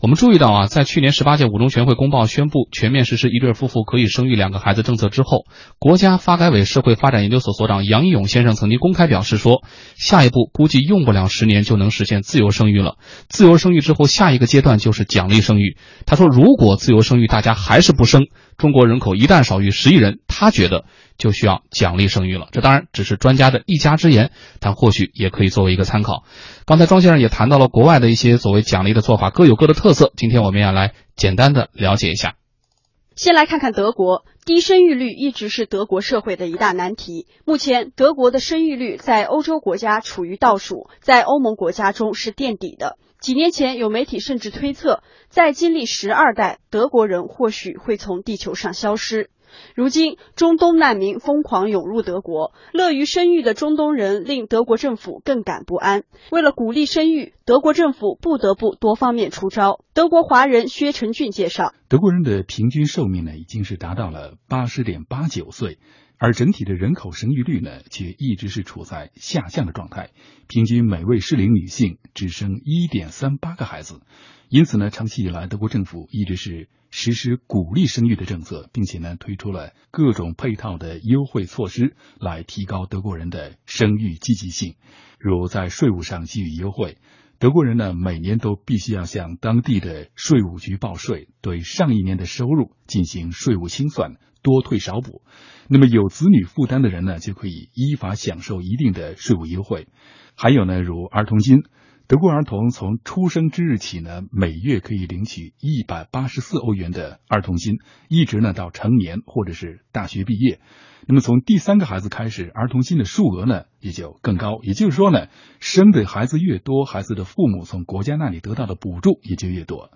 [0.00, 5.44] 我们注意到啊，在去年十八届五中全会公报宣布全面实施一对夫妇可以生育两个孩子政策之后，
[5.78, 9.62] 国家发改委社会发展研究所所长杨义勇先生曾经公开表示说，
[9.94, 12.96] 下一步估计用不了十年就能实现自由生育了。
[13.28, 15.76] 自由生育之后，下一个阶段就是奖励生育。
[16.04, 18.22] 他说，如果自由生育大家还是不生，
[18.56, 20.84] 中国人口一旦少于十亿人，他觉得
[21.16, 22.48] 就需要奖励生育了。
[22.50, 26.21] 这当然只是专家的一家之言，但或许也可以作为一个参考。
[26.66, 30.12] 刚才庄先生也谈到了国外的一些所谓奖励的做法，各有各的特色。
[30.16, 32.34] 今天我们要来简单的了解一下。
[33.14, 37.26] 先来看看德国，低生育率一直是德国社会的一大难题。
[37.44, 42.96] 目前，德国的生育率在欧洲国家处于倒数，在欧盟国家中是垫底的。
[43.20, 49.28] 几年前，有媒体甚至推测，在经历十二代，德国人或许会从地球上消失。
[49.74, 56.04] 如今，中东难民疯狂涌入德国，乐于生育的中东人令德国政府更感不安。
[56.30, 59.80] 为了鼓励生育，德国政府不得不多方面出招。
[59.94, 65.78] 德国华人薛成俊介绍，德国人的平均寿命呢，已经是达到了八十点八九岁，
[66.22, 70.10] 而整体的人口生育率呢，却一直是处在下降的状态，
[70.46, 74.00] 平均每位适龄女性只生一点三八个孩子。
[74.48, 84.76] 因此呢，长期以来，德国政府一直是实施鼓励生育的政策，并且呢，推出了各种配套的优惠措施，来提高德国人的生育积极性。
[85.18, 86.98] 如在税务上给予优惠，
[87.42, 94.14] 德国人呢每年都必须要向当地的税务局报税，对上一年的收入进行税务清算，
[94.44, 95.22] 多退少补。
[95.66, 99.88] 那么有子女负担的人呢，就可以依法享受一定的税务优惠。
[100.36, 101.64] 还有呢，如儿童金。
[102.06, 107.78] 德国儿童从出生之日起呢，每月可以领取一百八十四欧元的儿童金，
[108.08, 110.60] 一直呢到成年或者是大学毕业。
[111.06, 114.60] 那么从第三个孩子开始，儿童金的数额呢也就更高。
[114.62, 115.26] 也就是说呢，
[115.60, 119.90] 生的孩子越多，孩子的父母从国家那里得到的补助也就越多。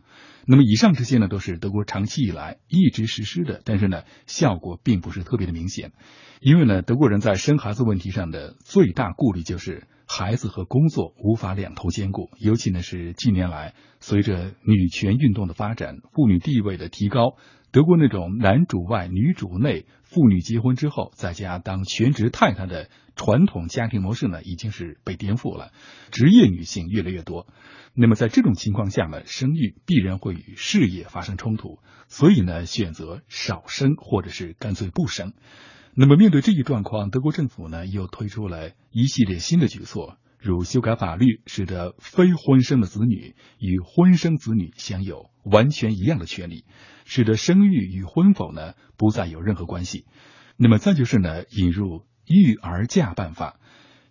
[0.47, 5.93] 那么以上这些呢，都是德国长期以来一直实施的，但是呢，效果并不是特别的明显。
[6.41, 9.87] 因为呢，德国人在生孩子问题上的最大顾虑就是。
[10.09, 17.35] 孩子和工作无法两头兼顾，尤其呢是近年来随着女权运动的发展，妇女地位的提高，
[17.77, 25.73] 德国那种男主外女主内，妇女结婚之后在家当全职太太的传统家庭模式呢，已经是被颠覆了，
[26.11, 27.47] 职业女性越来越多。
[27.93, 35.35] 那么在这种情况下呢，生育必然会与事业发生冲突，所以呢，选择少生或者是干脆不生。
[35.95, 46.65] 那么，面对这一状况，德国政府呢又推出了一系列新的举措，如修改法律，使得非婚生的子女与婚生子女享有完全一样的权利，
[47.05, 50.07] 使得生育与婚否呢不再有任何关系。
[50.57, 53.59] 那么再就是呢，引入育儿假办法，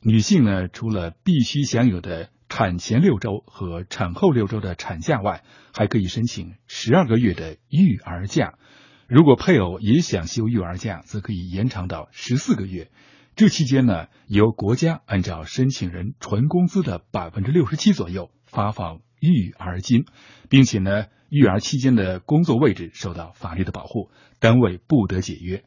[0.01, 8.57] 女性呢除了必须享有的产前六周和产后六周的产假外，还可以申请十二个月的育儿假。
[9.07, 12.89] 如果配偶也想休育儿假，则可以延长到十四个月。
[13.35, 20.05] 这期间呢，由国家按照申请人纯工资的百分之六十七左右发放育儿金，
[20.47, 24.09] 并且呢，育儿期间的工作位置受到法律的保护，
[24.39, 25.65] 单位不得解约。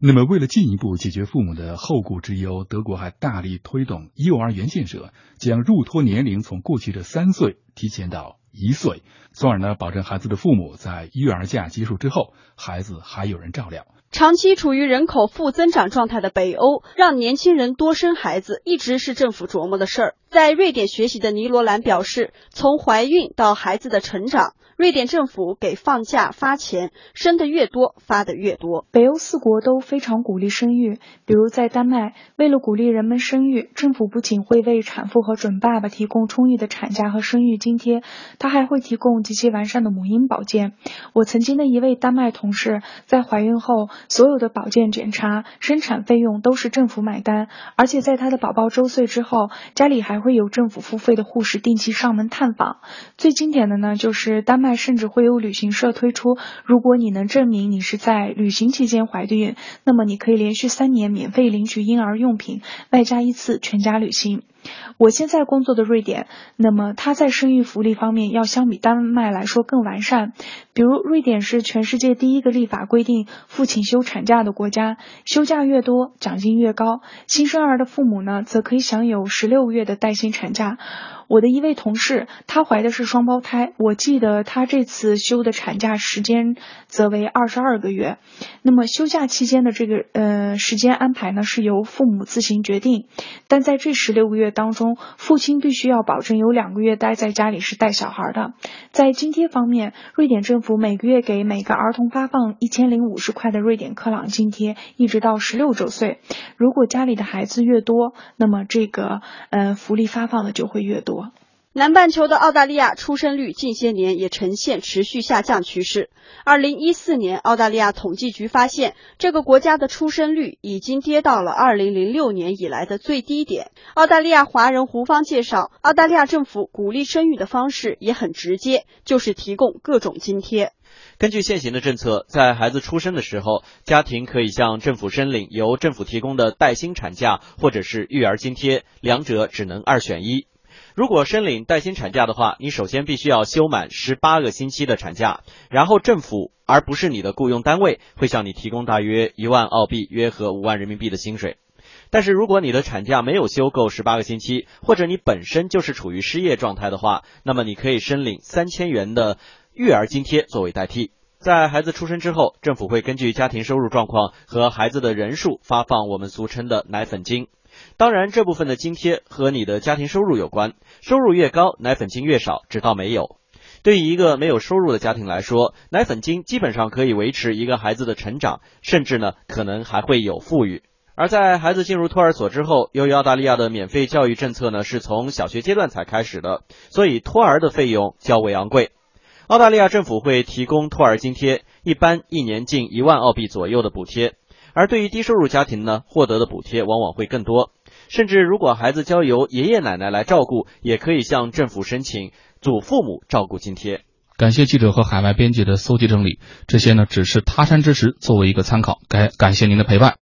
[0.00, 8.40] 那么，为了进一步解决父母的后顾之忧，德国还大力推动幼儿园建设，将入托年龄从过去的三岁提前到。
[8.56, 9.02] 一岁，
[9.32, 13.84] 从而呢保证孩子的父母在育儿假结束之后，孩子还有人照料。
[14.14, 20.14] 长期处于人口负增长状态的北欧，让年轻人多生孩子一直是政府琢磨的事儿。
[20.30, 24.54] 在瑞典学习的尼罗兰表示，从怀孕到孩子的成长。
[24.76, 28.84] 瑞典政府给放假发钱，生的越多发的越多。
[28.90, 38.02] 北欧四国都非常鼓励生育，比如在丹麦，为了鼓励人们生育，政府不仅会为产妇和准爸爸提供充裕的产假和生育津贴，
[38.40, 40.72] 他还会提供极其完善的母婴保健。
[41.12, 47.46] 我曾经的一位丹麦同事，在怀孕后，所有的保健检查、生产费用都是政府买单，
[47.76, 52.78] 而且在她的宝宝周岁之后，家里还会有政府付费的护士定期上门探访。
[53.16, 54.64] 最经典的呢，就是丹。
[54.64, 64.40] 麦甚至会有旅行社推出，如果你能证明你是在旅行期间怀孕，那么你可以连续三年免费领取婴儿用品，外加一次全家旅行。
[64.98, 70.32] 我现在工作的瑞典，那么它在生育福利方面要相比丹麦来说更完善。
[70.72, 77.00] 比如，瑞典是全世界第一个立法规定父亲休产假的国家，休假越多，奖金越高。
[77.26, 80.78] 新生儿的父母呢，则可以享有十六个月的带薪产假。
[81.28, 86.56] 我的一位同事，她怀的是双胞胎，我记得她这次休的产假时间
[86.86, 88.18] 则为二十二个月。
[88.62, 93.06] 那么休假期间的这个呃时间安排呢，是由父母自行决定。
[93.48, 98.54] 但在这十六个月当中，父亲必须要保证有两个月待在家里是带小孩的。
[98.90, 106.20] 在津贴方面，瑞典政府每个月给每个儿童发放一千零五十块的瑞典克朗津贴，一直到十六周岁。
[106.56, 109.20] 如果家里的孩子越多，那么这个
[109.50, 111.13] 呃福利发放的就会越多
[111.76, 116.08] 南半球的澳大利亚出生率近些年也呈现持续下降趋势。
[116.44, 123.72] 二零一四年，澳大利亚统计局发现，这个国家的出生率已经跌到了二零零六年以来的最低点。
[123.94, 130.70] 澳大利亚华人胡芳介绍，澳大利亚政府鼓励生育的方式也很直接，就是提供各种津贴。
[131.18, 140.46] 根据现行的政策，在孩子出生的时候，家庭可以向政府申领由政府提供的带薪产假或者是育儿津贴，两者只能二选一。
[140.94, 151.56] 如果申领带薪产假的话，你首先必须要休满十八个星期的产假，然后政府而不是你的雇佣单位会向你提供大约一万澳币，约合五万人民币的薪水。
[152.10, 159.36] 但是如果你的产假没有休够十八个星期，或者你本身就是处于失业状态的话，那么你可以申领三千元的
[159.72, 161.10] 育儿津贴作为代替。
[161.38, 167.48] 在孩子出生之后，政府会根据家庭收入状况和孩子的人数发放我们俗称的奶粉金。
[167.96, 173.36] 当然，这部分的津贴和你的家庭收入有关，收入越高，奶粉金越少，直到没有。
[173.82, 180.82] 对于一个没有收入的家庭来说，奶粉金基本上可以维持一个孩子的成长，甚至呢，可能还会有富裕。
[181.14, 188.90] 而在孩子进入托儿所之后，由于澳大利亚的免费教育政策呢是从小学阶段才开始的，所以托儿的费用较为昂贵。
[189.46, 194.34] 澳大利亚政府会提供托儿津贴，一般一年近一万澳币左右的补贴。
[194.72, 197.70] 而对于低收入家庭呢，获得的补贴往往会更多，
[198.08, 204.02] 甚至如果孩子交由爷爷奶奶来照顾，也可以向政府申请祖父母照顾津贴。
[204.36, 208.98] 感谢记者和海外编辑的搜集整理，这些呢只是他山之石，作为一个参考。
[209.08, 210.16] 该感谢您的陪伴。